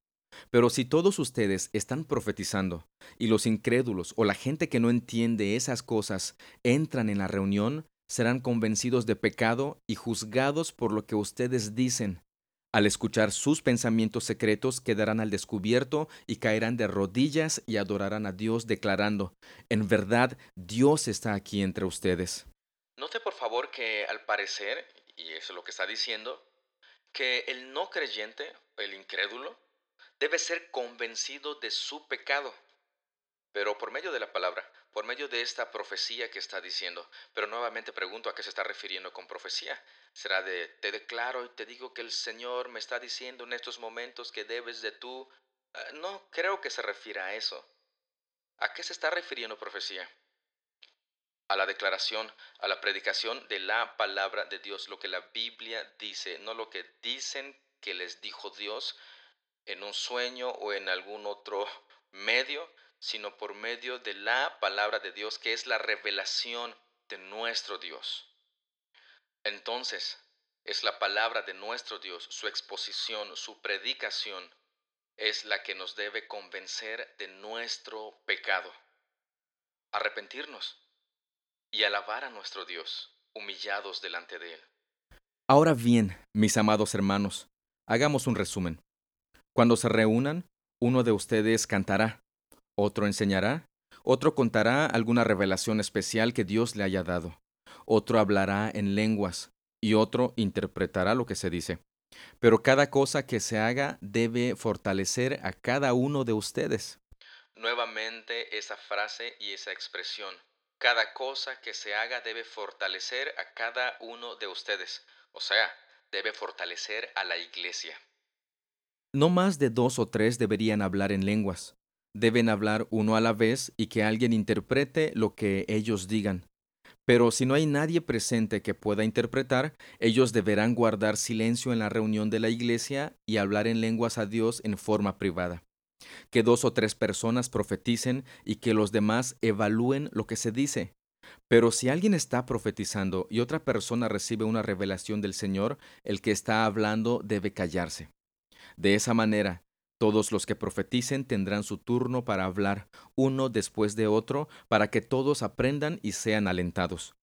Pero 0.50 0.70
si 0.70 0.84
todos 0.84 1.20
ustedes 1.20 1.70
están 1.74 2.06
profetizando 2.06 2.88
y 3.20 3.28
los 3.28 3.46
incrédulos 3.46 4.14
o 4.18 4.26
la 4.26 4.34
gente 4.34 4.68
que 4.68 4.80
no 4.80 4.90
entiende 4.90 5.56
esas 5.56 5.84
cosas 5.84 6.36
entran 6.64 7.10
en 7.10 7.20
la 7.20 7.28
reunión, 7.28 7.86
serán 8.10 8.40
convencidos 8.40 9.06
de 9.06 9.16
pecado 9.16 9.80
y 9.88 9.96
juzgados 9.96 10.72
por 10.72 10.92
lo 10.92 11.06
que 11.06 11.16
ustedes 11.16 11.76
dicen. 11.76 12.22
Al 12.78 12.86
escuchar 12.86 13.32
sus 13.32 13.64
pensamientos 13.64 14.24
secretos 14.24 14.82
quedarán 14.82 15.20
al 15.20 15.32
descubierto 15.32 16.08
y 16.28 16.36
caerán 16.36 16.78
de 16.78 16.86
rodillas 16.86 17.64
y 17.66 17.78
adorarán 17.78 18.28
a 18.28 18.34
Dios 18.34 18.68
declarando, 18.68 19.34
en 19.68 19.88
verdad 19.88 20.38
Dios 20.54 21.08
está 21.08 21.34
aquí 21.34 21.64
entre 21.64 21.86
ustedes. 21.86 22.46
Note 22.96 23.20
por 23.20 23.34
favor 23.34 23.72
que 23.72 24.06
al 24.06 24.24
parecer, 24.26 24.86
y 25.16 25.24
eso 25.30 25.54
es 25.54 25.56
lo 25.56 25.64
que 25.64 25.72
está 25.72 25.88
diciendo, 25.88 26.40
que 27.12 27.46
el 27.48 27.74
no 27.74 27.90
creyente, 27.90 28.54
el 28.78 28.94
incrédulo, 28.94 29.58
debe 30.20 30.38
ser 30.38 30.70
convencido 30.70 31.56
de 31.56 31.72
su 31.72 32.08
pecado. 32.08 32.54
Pero 33.54 33.76
por 33.80 33.90
medio 33.90 34.12
de 34.12 34.20
la 34.20 34.32
palabra, 34.32 34.64
por 34.98 35.06
medio 35.06 35.28
de 35.28 35.42
esta 35.42 35.70
profecía 35.70 36.32
que 36.32 36.40
está 36.40 36.60
diciendo. 36.60 37.08
Pero 37.36 37.46
nuevamente 37.46 37.94
pregunto 37.94 38.32
a 38.32 38.34
qué 38.34 38.42
se 38.42 38.50
está 38.50 38.64
refiriendo 38.64 39.14
con 39.14 39.28
profecía. 39.28 39.80
¿Será 40.12 40.42
de 40.42 40.70
te 40.82 40.92
declaro 40.92 41.46
y 41.46 41.50
te 41.50 41.68
digo 41.68 41.94
que 41.94 42.02
el 42.02 42.12
Señor 42.12 42.70
me 42.70 42.80
está 42.80 43.00
diciendo 43.00 43.44
en 43.44 43.54
estos 43.54 43.78
momentos 43.78 44.32
que 44.32 44.44
debes 44.44 44.82
de 44.82 44.92
tú? 44.94 45.30
Ah, 45.76 45.86
no 45.94 46.28
creo 46.32 46.60
que 46.62 46.72
se 46.72 46.82
refiera 46.82 47.28
a 47.28 47.36
eso. 47.36 47.64
¿A 48.58 48.74
qué 48.74 48.82
se 48.82 48.94
está 48.94 49.12
refiriendo 49.12 49.56
profecía? 49.60 50.10
A 51.48 51.56
la 51.56 51.68
declaración, 51.68 52.34
a 52.58 52.68
la 52.68 52.82
predicación 52.82 53.48
de 53.50 53.60
la 53.60 53.98
palabra 53.98 54.46
de 54.46 54.58
Dios, 54.58 54.90
lo 54.90 54.98
que 54.98 55.10
la 55.10 55.20
Biblia 55.32 55.84
dice, 56.00 56.40
no 56.40 56.56
lo 56.56 56.72
que 56.72 56.84
dicen 57.04 57.56
que 57.82 57.94
les 57.94 58.20
dijo 58.20 58.50
Dios, 58.50 58.98
en 59.68 59.84
un 59.84 59.94
sueño 59.94 60.50
o 60.50 60.74
en 60.74 60.90
algún 60.90 61.28
otro 61.28 61.68
medio, 62.10 62.68
sino 63.00 63.38
por 63.38 63.54
medio 63.54 64.00
de 64.00 64.14
la 64.14 64.60
palabra 64.60 65.00
de 65.00 65.12
Dios, 65.12 65.40
que 65.40 65.54
es 65.54 65.68
la 65.68 65.78
revelación 65.78 66.76
de 67.10 67.18
nuestro 67.18 67.78
Dios. 67.78 68.34
Entonces, 69.44 70.18
es 70.66 70.84
la 70.84 71.00
palabra 71.00 71.44
de 71.44 71.54
nuestro 71.54 72.00
Dios, 72.00 72.28
su 72.30 72.48
exposición, 72.48 73.36
su 73.38 73.62
predicación, 73.62 74.44
es 75.16 75.46
la 75.46 75.64
que 75.64 75.76
nos 75.76 75.96
debe 75.96 76.28
convencer 76.28 77.16
de 77.18 77.28
nuestro 77.28 78.22
pecado, 78.26 78.72
arrepentirnos 79.94 80.78
y 81.72 81.84
alabar 81.84 82.26
a 82.26 82.30
nuestro 82.30 82.66
Dios, 82.66 83.18
humillados 83.34 84.02
delante 84.02 84.38
de 84.40 84.54
Él. 84.56 84.62
Ahora 85.50 85.74
bien, 85.74 86.18
mis 86.36 86.58
amados 86.58 86.94
hermanos, 86.94 87.48
hagamos 87.88 88.28
un 88.28 88.36
resumen. 88.36 88.82
Cuando 89.56 89.78
se 89.78 89.88
reúnan, 89.88 90.46
uno 90.82 91.04
de 91.04 91.14
ustedes 91.14 91.66
cantará, 91.66 92.20
otro 92.78 93.06
enseñará, 93.06 93.66
otro 94.04 94.36
contará 94.36 94.86
alguna 94.86 95.24
revelación 95.24 95.80
especial 95.80 96.34
que 96.34 96.44
Dios 96.44 96.76
le 96.76 96.84
haya 96.84 97.04
dado, 97.04 97.40
otro 97.86 98.20
hablará 98.20 98.72
en 98.74 98.96
lenguas 98.96 99.52
y 99.82 99.94
otro 99.94 100.34
interpretará 100.36 101.16
lo 101.16 101.26
que 101.26 101.36
se 101.36 101.50
dice. 101.50 101.80
Pero 102.40 102.64
cada 102.64 102.90
cosa 102.90 103.26
que 103.26 103.40
se 103.40 103.60
haga 103.60 103.98
debe 104.02 104.56
fortalecer 104.56 105.40
a 105.44 105.54
cada 105.54 105.94
uno 105.94 106.24
de 106.24 106.34
ustedes. 106.34 107.00
Nuevamente 107.56 108.58
esa 108.58 108.78
frase 108.78 109.36
y 109.40 109.52
esa 109.52 109.72
expresión. 109.72 110.34
Cada 110.80 111.14
cosa 111.14 111.60
que 111.62 111.74
se 111.74 111.96
haga 111.96 112.22
debe 112.22 112.44
fortalecer 112.44 113.34
a 113.38 113.54
cada 113.54 113.98
uno 114.02 114.36
de 114.36 114.48
ustedes. 114.48 115.06
O 115.32 115.40
sea, 115.40 115.68
debe 116.12 116.34
fortalecer 116.34 117.10
a 117.16 117.24
la 117.24 117.38
iglesia. 117.38 118.00
No 119.14 119.30
más 119.30 119.58
de 119.58 119.70
dos 119.70 119.98
o 119.98 120.08
tres 120.08 120.38
deberían 120.38 120.82
hablar 120.82 121.12
en 121.12 121.26
lenguas. 121.26 121.76
Deben 122.20 122.50
hablar 122.50 122.88
uno 122.90 123.16
a 123.16 123.22
la 123.22 123.32
vez 123.32 123.74
y 123.78 123.88
que 123.88 124.02
alguien 124.02 124.34
interprete 124.34 125.12
lo 125.14 125.36
que 125.36 125.66
ellos 125.68 126.08
digan. 126.08 126.48
Pero 127.06 127.30
si 127.30 127.46
no 127.46 127.54
hay 127.54 127.68
nadie 127.68 128.02
presente 128.02 128.64
que 128.64 128.74
pueda 128.74 129.04
interpretar, 129.04 129.76
ellos 130.00 130.34
deberán 130.34 130.74
guardar 130.74 131.16
silencio 131.16 131.74
en 131.74 131.78
la 131.78 131.90
reunión 131.90 132.32
de 132.32 132.40
la 132.40 132.50
iglesia 132.50 133.16
y 133.28 133.38
hablar 133.38 133.68
en 133.68 133.82
lenguas 133.82 134.18
a 134.18 134.26
Dios 134.26 134.62
en 134.64 134.80
forma 134.80 135.20
privada. 135.20 135.62
Que 136.32 136.42
dos 136.42 136.66
o 136.66 136.74
tres 136.74 136.96
personas 136.96 137.50
profeticen 137.50 138.26
y 138.44 138.56
que 138.56 138.74
los 138.74 138.92
demás 138.92 139.38
evalúen 139.42 140.10
lo 140.12 140.26
que 140.26 140.38
se 140.38 140.52
dice. 140.52 140.94
Pero 141.48 141.72
si 141.72 141.88
alguien 141.88 142.16
está 142.16 142.48
profetizando 142.48 143.28
y 143.30 143.42
otra 143.42 143.64
persona 143.64 144.10
recibe 144.10 144.44
una 144.44 144.64
revelación 144.64 145.22
del 145.22 145.36
Señor, 145.36 145.78
el 146.04 146.20
que 146.22 146.32
está 146.32 146.66
hablando 146.66 147.22
debe 147.24 147.54
callarse. 147.54 148.10
De 148.76 148.96
esa 148.96 149.14
manera, 149.14 149.62
todos 149.98 150.32
los 150.32 150.46
que 150.46 150.56
profeticen 150.56 151.26
tendrán 151.26 151.64
su 151.64 151.78
turno 151.78 152.26
para 152.26 152.46
hablar, 152.46 152.88
uno 153.16 153.50
después 153.50 153.96
de 153.96 154.08
otro, 154.08 154.48
para 154.68 154.90
que 154.90 155.02
todos 155.02 155.44
aprendan 155.44 156.00
y 156.04 156.14
sean 156.14 156.48
alentados. 156.48 157.16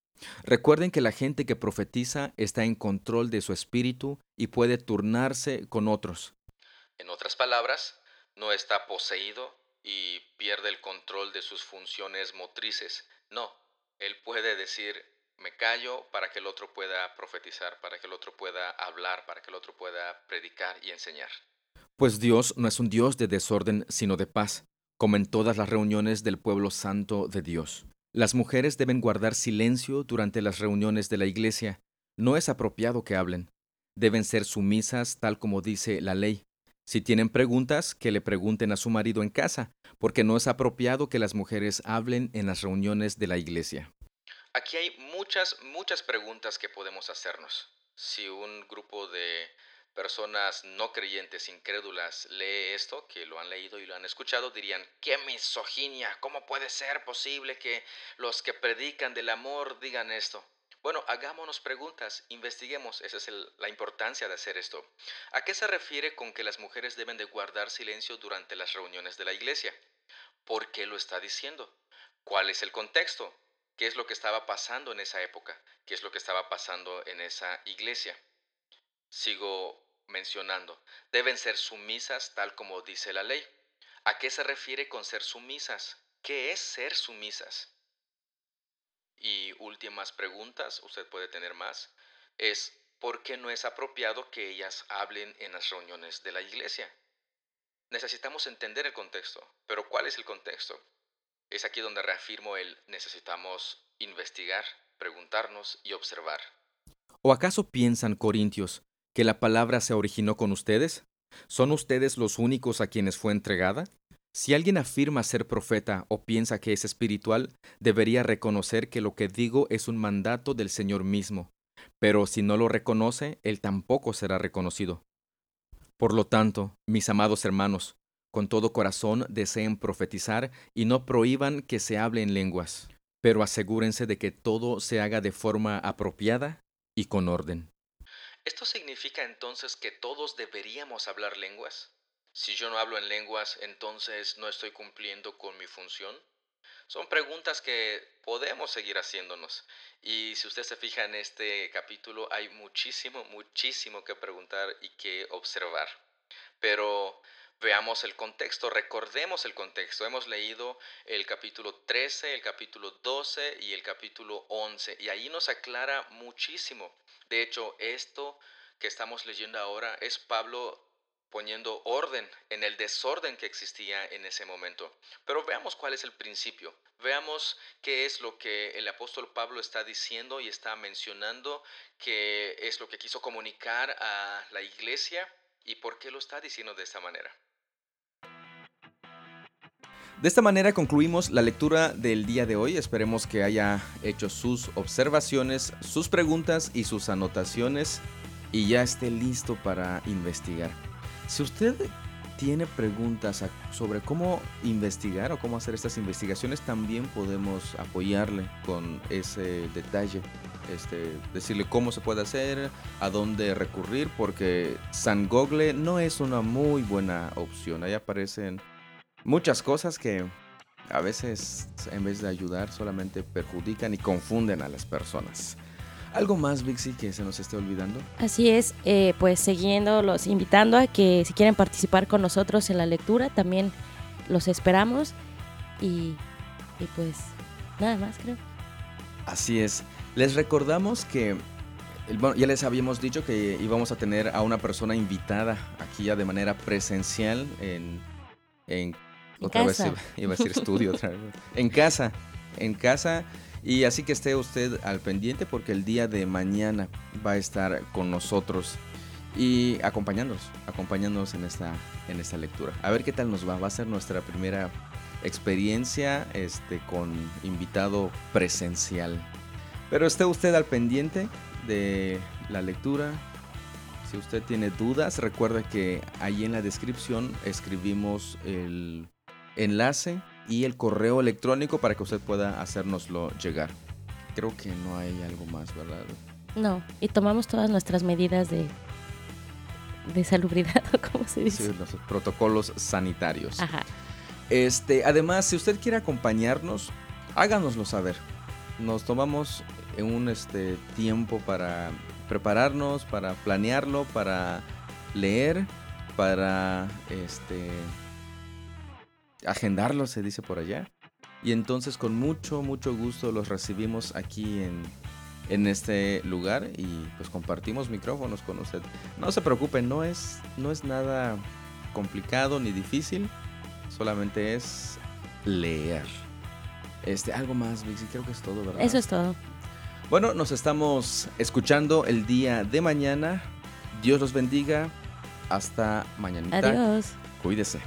Recuerden 0.44 0.90
que 0.90 1.00
la 1.00 1.12
gente 1.12 1.44
que 1.44 1.56
profetiza 1.56 2.32
está 2.36 2.64
en 2.64 2.74
control 2.74 3.30
de 3.30 3.40
su 3.40 3.52
espíritu 3.52 4.18
y 4.36 4.48
puede 4.48 4.78
turnarse 4.78 5.68
con 5.68 5.88
otros. 5.88 6.34
En 6.98 7.10
otras 7.10 7.36
palabras, 7.36 8.00
no 8.36 8.52
está 8.52 8.86
poseído 8.86 9.54
y 9.82 10.20
pierde 10.36 10.68
el 10.68 10.80
control 10.80 11.32
de 11.32 11.42
sus 11.42 11.62
funciones 11.62 12.34
motrices. 12.34 13.08
No, 13.30 13.52
él 13.98 14.16
puede 14.24 14.56
decir, 14.56 15.04
me 15.38 15.56
callo 15.56 16.06
para 16.10 16.30
que 16.30 16.38
el 16.38 16.46
otro 16.46 16.72
pueda 16.72 17.14
profetizar, 17.16 17.80
para 17.80 17.98
que 17.98 18.06
el 18.06 18.12
otro 18.12 18.36
pueda 18.36 18.70
hablar, 18.70 19.26
para 19.26 19.42
que 19.42 19.50
el 19.50 19.56
otro 19.56 19.76
pueda 19.76 20.26
predicar 20.26 20.78
y 20.82 20.90
enseñar. 20.90 21.30
Pues 21.96 22.18
Dios 22.18 22.54
no 22.56 22.66
es 22.66 22.80
un 22.80 22.88
Dios 22.88 23.16
de 23.16 23.28
desorden, 23.28 23.86
sino 23.88 24.16
de 24.16 24.26
paz, 24.26 24.64
como 24.98 25.14
en 25.14 25.26
todas 25.26 25.56
las 25.56 25.68
reuniones 25.68 26.24
del 26.24 26.38
pueblo 26.38 26.72
santo 26.72 27.28
de 27.28 27.40
Dios. 27.40 27.86
Las 28.12 28.34
mujeres 28.34 28.76
deben 28.76 29.00
guardar 29.00 29.36
silencio 29.36 30.02
durante 30.02 30.42
las 30.42 30.58
reuniones 30.58 31.08
de 31.08 31.18
la 31.18 31.26
iglesia. 31.26 31.80
No 32.18 32.36
es 32.36 32.48
apropiado 32.48 33.04
que 33.04 33.14
hablen. 33.14 33.48
Deben 33.96 34.24
ser 34.24 34.44
sumisas 34.44 35.18
tal 35.20 35.38
como 35.38 35.60
dice 35.60 36.00
la 36.00 36.16
ley. 36.16 36.44
Si 36.84 37.00
tienen 37.00 37.28
preguntas, 37.28 37.94
que 37.94 38.10
le 38.10 38.20
pregunten 38.20 38.72
a 38.72 38.76
su 38.76 38.90
marido 38.90 39.22
en 39.22 39.30
casa, 39.30 39.70
porque 39.98 40.24
no 40.24 40.36
es 40.36 40.48
apropiado 40.48 41.08
que 41.08 41.20
las 41.20 41.34
mujeres 41.34 41.80
hablen 41.84 42.30
en 42.34 42.46
las 42.46 42.62
reuniones 42.62 43.18
de 43.18 43.28
la 43.28 43.38
iglesia. 43.38 43.92
Aquí 44.52 44.76
hay 44.76 44.96
muchas, 45.16 45.56
muchas 45.62 46.02
preguntas 46.02 46.58
que 46.58 46.68
podemos 46.68 47.08
hacernos. 47.08 47.68
Si 47.96 48.28
un 48.28 48.66
grupo 48.68 49.06
de 49.08 49.46
personas 49.94 50.64
no 50.64 50.92
creyentes, 50.92 51.48
incrédulas, 51.48 52.26
lee 52.26 52.72
esto, 52.74 53.06
que 53.06 53.26
lo 53.26 53.38
han 53.38 53.48
leído 53.48 53.78
y 53.78 53.86
lo 53.86 53.94
han 53.94 54.04
escuchado, 54.04 54.50
dirían, 54.50 54.84
qué 55.00 55.16
misoginia, 55.18 56.16
¿cómo 56.20 56.44
puede 56.46 56.68
ser 56.68 57.04
posible 57.04 57.58
que 57.58 57.84
los 58.16 58.42
que 58.42 58.54
predican 58.54 59.14
del 59.14 59.30
amor 59.30 59.78
digan 59.80 60.10
esto? 60.10 60.44
Bueno, 60.84 61.02
hagámonos 61.08 61.60
preguntas, 61.60 62.26
investiguemos, 62.28 63.00
esa 63.00 63.16
es 63.16 63.28
la 63.56 63.70
importancia 63.70 64.28
de 64.28 64.34
hacer 64.34 64.58
esto. 64.58 64.84
¿A 65.30 65.42
qué 65.42 65.54
se 65.54 65.66
refiere 65.66 66.14
con 66.14 66.34
que 66.34 66.44
las 66.44 66.58
mujeres 66.58 66.94
deben 66.94 67.16
de 67.16 67.24
guardar 67.24 67.70
silencio 67.70 68.18
durante 68.18 68.54
las 68.54 68.74
reuniones 68.74 69.16
de 69.16 69.24
la 69.24 69.32
iglesia? 69.32 69.74
¿Por 70.44 70.70
qué 70.72 70.84
lo 70.84 70.96
está 70.96 71.20
diciendo? 71.20 71.74
¿Cuál 72.22 72.50
es 72.50 72.62
el 72.62 72.70
contexto? 72.70 73.34
¿Qué 73.78 73.86
es 73.86 73.96
lo 73.96 74.06
que 74.06 74.12
estaba 74.12 74.44
pasando 74.44 74.92
en 74.92 75.00
esa 75.00 75.22
época? 75.22 75.58
¿Qué 75.86 75.94
es 75.94 76.02
lo 76.02 76.12
que 76.12 76.18
estaba 76.18 76.50
pasando 76.50 77.02
en 77.06 77.22
esa 77.22 77.62
iglesia? 77.64 78.14
Sigo 79.08 79.83
mencionando, 80.06 80.82
deben 81.10 81.38
ser 81.38 81.56
sumisas 81.56 82.34
tal 82.34 82.54
como 82.54 82.82
dice 82.82 83.12
la 83.12 83.22
ley. 83.22 83.44
¿A 84.04 84.18
qué 84.18 84.30
se 84.30 84.42
refiere 84.42 84.88
con 84.88 85.04
ser 85.04 85.22
sumisas? 85.22 85.96
¿Qué 86.22 86.52
es 86.52 86.60
ser 86.60 86.94
sumisas? 86.94 87.74
Y 89.18 89.52
últimas 89.58 90.12
preguntas, 90.12 90.80
usted 90.82 91.08
puede 91.08 91.28
tener 91.28 91.54
más, 91.54 91.94
es 92.38 92.78
¿por 92.98 93.22
qué 93.22 93.36
no 93.36 93.50
es 93.50 93.64
apropiado 93.64 94.30
que 94.30 94.50
ellas 94.50 94.84
hablen 94.88 95.34
en 95.38 95.52
las 95.52 95.70
reuniones 95.70 96.22
de 96.22 96.32
la 96.32 96.42
iglesia? 96.42 96.90
Necesitamos 97.90 98.46
entender 98.46 98.86
el 98.86 98.92
contexto, 98.92 99.46
pero 99.66 99.88
¿cuál 99.88 100.06
es 100.06 100.18
el 100.18 100.24
contexto? 100.24 100.78
Es 101.50 101.64
aquí 101.64 101.80
donde 101.80 102.02
reafirmo 102.02 102.56
el 102.56 102.76
necesitamos 102.86 103.86
investigar, 103.98 104.64
preguntarnos 104.98 105.78
y 105.82 105.92
observar. 105.92 106.40
¿O 107.22 107.32
acaso 107.32 107.70
piensan, 107.70 108.16
Corintios, 108.16 108.82
que 109.14 109.24
la 109.24 109.40
palabra 109.40 109.80
se 109.80 109.94
originó 109.94 110.36
con 110.36 110.52
ustedes? 110.52 111.04
¿Son 111.48 111.72
ustedes 111.72 112.18
los 112.18 112.38
únicos 112.38 112.80
a 112.80 112.88
quienes 112.88 113.16
fue 113.16 113.32
entregada? 113.32 113.84
Si 114.34 114.52
alguien 114.52 114.76
afirma 114.76 115.22
ser 115.22 115.46
profeta 115.46 116.06
o 116.08 116.24
piensa 116.24 116.60
que 116.60 116.72
es 116.72 116.84
espiritual, 116.84 117.50
debería 117.78 118.24
reconocer 118.24 118.88
que 118.88 119.00
lo 119.00 119.14
que 119.14 119.28
digo 119.28 119.68
es 119.70 119.86
un 119.86 119.96
mandato 119.96 120.54
del 120.54 120.70
Señor 120.70 121.04
mismo. 121.04 121.50
Pero 122.00 122.26
si 122.26 122.42
no 122.42 122.56
lo 122.56 122.68
reconoce, 122.68 123.38
él 123.42 123.60
tampoco 123.60 124.12
será 124.12 124.38
reconocido. 124.38 125.02
Por 125.96 126.12
lo 126.12 126.26
tanto, 126.26 126.74
mis 126.88 127.08
amados 127.08 127.44
hermanos, 127.44 127.94
con 128.32 128.48
todo 128.48 128.72
corazón 128.72 129.26
deseen 129.28 129.76
profetizar 129.76 130.50
y 130.74 130.86
no 130.86 131.06
prohíban 131.06 131.62
que 131.62 131.78
se 131.78 131.98
hable 131.98 132.20
en 132.22 132.34
lenguas, 132.34 132.88
pero 133.22 133.44
asegúrense 133.44 134.06
de 134.06 134.18
que 134.18 134.32
todo 134.32 134.80
se 134.80 135.00
haga 135.00 135.20
de 135.20 135.30
forma 135.30 135.78
apropiada 135.78 136.60
y 136.96 137.04
con 137.04 137.28
orden. 137.28 137.70
¿Esto 138.44 138.66
significa 138.66 139.22
entonces 139.22 139.74
que 139.74 139.90
todos 139.90 140.36
deberíamos 140.36 141.08
hablar 141.08 141.38
lenguas? 141.38 141.90
Si 142.32 142.54
yo 142.54 142.68
no 142.68 142.78
hablo 142.78 142.98
en 142.98 143.08
lenguas, 143.08 143.56
entonces 143.62 144.36
no 144.36 144.48
estoy 144.48 144.70
cumpliendo 144.70 145.38
con 145.38 145.56
mi 145.56 145.66
función. 145.66 146.14
Son 146.86 147.08
preguntas 147.08 147.62
que 147.62 148.06
podemos 148.22 148.70
seguir 148.70 148.98
haciéndonos. 148.98 149.64
Y 150.02 150.36
si 150.36 150.46
usted 150.46 150.62
se 150.62 150.76
fija 150.76 151.04
en 151.04 151.14
este 151.14 151.70
capítulo, 151.70 152.30
hay 152.30 152.50
muchísimo, 152.50 153.24
muchísimo 153.24 154.04
que 154.04 154.14
preguntar 154.14 154.76
y 154.82 154.90
que 154.90 155.26
observar. 155.30 155.88
Pero 156.60 157.22
veamos 157.60 158.04
el 158.04 158.14
contexto, 158.14 158.68
recordemos 158.68 159.46
el 159.46 159.54
contexto. 159.54 160.04
Hemos 160.04 160.28
leído 160.28 160.78
el 161.06 161.24
capítulo 161.24 161.74
13, 161.86 162.34
el 162.34 162.42
capítulo 162.42 162.90
12 162.90 163.56
y 163.60 163.72
el 163.72 163.82
capítulo 163.82 164.44
11 164.48 164.98
y 165.00 165.08
ahí 165.08 165.30
nos 165.30 165.48
aclara 165.48 166.06
muchísimo. 166.10 166.94
De 167.34 167.42
hecho, 167.42 167.74
esto 167.80 168.38
que 168.78 168.86
estamos 168.86 169.26
leyendo 169.26 169.58
ahora 169.58 169.98
es 170.00 170.20
Pablo 170.20 170.80
poniendo 171.30 171.82
orden 171.84 172.30
en 172.48 172.62
el 172.62 172.76
desorden 172.76 173.36
que 173.36 173.46
existía 173.46 174.06
en 174.06 174.24
ese 174.24 174.46
momento. 174.46 174.96
Pero 175.24 175.42
veamos 175.42 175.74
cuál 175.74 175.94
es 175.94 176.04
el 176.04 176.12
principio. 176.12 176.72
Veamos 177.00 177.58
qué 177.82 178.06
es 178.06 178.20
lo 178.20 178.38
que 178.38 178.70
el 178.78 178.86
apóstol 178.86 179.32
Pablo 179.32 179.58
está 179.58 179.82
diciendo 179.82 180.38
y 180.40 180.46
está 180.46 180.76
mencionando, 180.76 181.64
qué 181.98 182.54
es 182.60 182.78
lo 182.78 182.88
que 182.88 182.98
quiso 182.98 183.20
comunicar 183.20 183.90
a 183.98 184.46
la 184.52 184.62
iglesia 184.62 185.28
y 185.64 185.74
por 185.74 185.98
qué 185.98 186.12
lo 186.12 186.20
está 186.20 186.40
diciendo 186.40 186.72
de 186.76 186.84
esta 186.84 187.00
manera. 187.00 187.36
De 190.24 190.28
esta 190.28 190.40
manera 190.40 190.72
concluimos 190.72 191.28
la 191.28 191.42
lectura 191.42 191.92
del 191.92 192.24
día 192.24 192.46
de 192.46 192.56
hoy. 192.56 192.78
Esperemos 192.78 193.26
que 193.26 193.44
haya 193.44 193.82
hecho 194.02 194.30
sus 194.30 194.70
observaciones, 194.74 195.74
sus 195.82 196.08
preguntas 196.08 196.70
y 196.72 196.84
sus 196.84 197.10
anotaciones 197.10 198.00
y 198.50 198.66
ya 198.66 198.82
esté 198.82 199.10
listo 199.10 199.54
para 199.62 200.02
investigar. 200.06 200.70
Si 201.26 201.42
usted 201.42 201.74
tiene 202.38 202.64
preguntas 202.64 203.44
sobre 203.70 204.00
cómo 204.00 204.40
investigar 204.62 205.30
o 205.30 205.38
cómo 205.38 205.58
hacer 205.58 205.74
estas 205.74 205.98
investigaciones, 205.98 206.62
también 206.62 207.04
podemos 207.08 207.74
apoyarle 207.74 208.48
con 208.64 209.02
ese 209.10 209.68
detalle. 209.74 210.22
Este, 210.74 211.18
decirle 211.34 211.66
cómo 211.68 211.92
se 211.92 212.00
puede 212.00 212.22
hacer, 212.22 212.70
a 212.98 213.10
dónde 213.10 213.54
recurrir, 213.54 214.08
porque 214.16 214.78
San 214.90 215.28
no 215.84 215.98
es 215.98 216.20
una 216.20 216.40
muy 216.40 216.80
buena 216.80 217.30
opción. 217.36 217.84
Ahí 217.84 217.92
aparecen 217.92 218.58
muchas 219.24 219.62
cosas 219.62 219.98
que 219.98 220.24
a 220.90 221.00
veces 221.00 221.68
en 221.90 222.04
vez 222.04 222.20
de 222.20 222.28
ayudar 222.28 222.70
solamente 222.70 223.22
perjudican 223.22 223.94
y 223.94 223.98
confunden 223.98 224.62
a 224.62 224.68
las 224.68 224.84
personas. 224.84 225.56
¿Algo 226.12 226.36
más, 226.36 226.62
Vixi, 226.62 226.92
que 226.92 227.12
se 227.12 227.24
nos 227.24 227.40
esté 227.40 227.56
olvidando? 227.56 227.98
Así 228.18 228.48
es, 228.48 228.74
eh, 228.84 229.14
pues 229.18 229.40
siguiéndolos, 229.40 230.28
invitando 230.28 230.78
a 230.78 230.86
que 230.86 231.24
si 231.26 231.32
quieren 231.32 231.56
participar 231.56 232.06
con 232.06 232.22
nosotros 232.22 232.70
en 232.70 232.78
la 232.78 232.86
lectura, 232.86 233.30
también 233.30 233.72
los 234.28 234.46
esperamos. 234.46 235.12
Y, 235.80 236.14
y 236.78 236.84
pues 236.94 237.16
nada 237.80 237.96
más, 237.96 238.16
creo. 238.18 238.36
Así 239.26 239.58
es. 239.58 239.82
Les 240.14 240.34
recordamos 240.34 241.04
que 241.04 241.36
bueno, 242.18 242.36
ya 242.36 242.46
les 242.46 242.62
habíamos 242.62 243.00
dicho 243.00 243.24
que 243.24 243.58
íbamos 243.60 243.90
a 243.90 243.96
tener 243.96 244.28
a 244.28 244.42
una 244.42 244.58
persona 244.58 244.94
invitada 244.94 245.56
aquí 245.80 246.04
ya 246.04 246.16
de 246.16 246.24
manera 246.24 246.54
presencial 246.54 247.46
en, 247.60 248.00
en, 248.66 248.94
otra 249.40 249.64
vez 249.64 249.80
iba 250.16 250.34
a 250.34 250.36
decir 250.36 250.52
estudio 250.52 250.92
otra 250.92 251.10
vez. 251.10 251.18
En 251.54 251.68
casa, 251.68 252.12
en 252.58 252.74
casa 252.74 253.24
y 253.64 253.84
así 253.84 254.02
que 254.02 254.12
esté 254.12 254.36
usted 254.36 254.78
al 254.84 255.00
pendiente 255.00 255.46
porque 255.46 255.72
el 255.72 255.84
día 255.84 256.06
de 256.06 256.26
mañana 256.26 256.88
va 257.26 257.32
a 257.32 257.36
estar 257.36 257.82
con 257.92 258.10
nosotros. 258.10 258.76
y 259.36 259.80
acompañándonos, 259.82 260.42
acompañándonos 260.68 261.34
en 261.34 261.44
esta, 261.44 261.72
en 262.08 262.20
esta 262.20 262.36
lectura. 262.36 262.72
A 262.82 262.90
ver 262.92 263.02
qué 263.02 263.12
tal 263.12 263.32
nos 263.32 263.48
va. 263.48 263.58
Va 263.58 263.66
a 263.66 263.70
ser 263.70 263.88
nuestra 263.88 264.20
primera 264.20 264.70
experiencia 265.24 266.28
este, 266.34 266.78
con 266.88 267.12
invitado 267.42 268.10
presencial. 268.32 269.20
Pero 269.90 270.06
esté 270.06 270.24
usted 270.24 270.54
al 270.54 270.66
pendiente 270.66 271.28
de 271.66 272.20
la 272.48 272.62
lectura. 272.62 273.12
Si 274.08 274.18
usted 274.18 274.42
tiene 274.42 274.70
dudas, 274.70 275.18
recuerda 275.18 275.68
que 275.68 276.00
ahí 276.20 276.44
en 276.44 276.52
la 276.52 276.62
descripción 276.62 277.32
escribimos 277.44 278.38
el 278.44 279.08
enlace 279.56 280.20
y 280.48 280.64
el 280.64 280.76
correo 280.76 281.20
electrónico 281.20 281.78
para 281.78 281.94
que 281.94 282.02
usted 282.02 282.20
pueda 282.20 282.60
hacérnoslo 282.60 283.30
llegar. 283.38 283.70
Creo 284.34 284.56
que 284.56 284.70
no 284.70 284.96
hay 284.96 285.22
algo 285.22 285.46
más, 285.46 285.74
¿verdad? 285.74 286.02
No, 286.56 286.82
y 287.00 287.08
tomamos 287.08 287.46
todas 287.46 287.70
nuestras 287.70 288.02
medidas 288.02 288.50
de, 288.50 288.66
de 290.12 290.24
salubridad, 290.24 290.82
o 290.92 291.12
como 291.12 291.26
se 291.26 291.44
dice. 291.44 291.66
Sí, 291.66 291.76
los 291.78 291.90
protocolos 292.06 292.72
sanitarios. 292.76 293.60
Ajá. 293.60 293.82
Este, 294.50 295.04
además, 295.04 295.46
si 295.46 295.56
usted 295.56 295.78
quiere 295.80 295.96
acompañarnos, 295.96 296.90
háganoslo 297.34 297.84
saber. 297.84 298.16
Nos 298.78 299.04
tomamos 299.04 299.62
un 299.98 300.28
este, 300.28 300.76
tiempo 300.96 301.38
para 301.46 301.90
prepararnos, 302.28 303.04
para 303.04 303.34
planearlo, 303.34 304.04
para 304.12 304.62
leer, 305.14 305.66
para 306.16 306.88
este, 307.10 307.70
agendarlo, 309.46 310.06
se 310.06 310.22
dice 310.22 310.42
por 310.42 310.58
allá. 310.58 310.90
Y 311.42 311.52
entonces 311.52 311.98
con 311.98 312.14
mucho, 312.14 312.62
mucho 312.62 312.94
gusto 312.94 313.30
los 313.30 313.48
recibimos 313.48 314.16
aquí 314.16 314.62
en, 314.62 314.82
en 315.48 315.66
este 315.66 316.22
lugar 316.24 316.70
y 316.76 317.06
pues 317.16 317.28
compartimos 317.28 317.90
micrófonos 317.90 318.42
con 318.42 318.58
usted. 318.58 318.80
No 319.18 319.30
se 319.30 319.40
preocupe, 319.40 319.82
no 319.82 320.04
es, 320.04 320.38
no 320.56 320.70
es 320.70 320.84
nada 320.84 321.36
complicado 321.92 322.60
ni 322.60 322.72
difícil, 322.72 323.28
solamente 323.94 324.54
es 324.54 324.98
leer. 325.44 326.04
Este, 327.04 327.32
algo 327.32 327.52
más, 327.52 327.84
Vixi, 327.86 328.06
creo 328.06 328.24
que 328.24 328.32
es 328.32 328.40
todo, 328.40 328.64
¿verdad? 328.64 328.80
Eso 328.80 328.96
es 328.96 329.06
todo. 329.06 329.34
Bueno, 330.10 330.34
nos 330.34 330.52
estamos 330.52 331.28
escuchando 331.38 332.04
el 332.06 332.26
día 332.26 332.64
de 332.64 332.80
mañana. 332.80 333.42
Dios 334.02 334.20
los 334.20 334.32
bendiga. 334.32 334.88
Hasta 335.50 336.06
mañana. 336.18 336.56
Adiós. 336.56 337.12
Cuídese. 337.42 337.80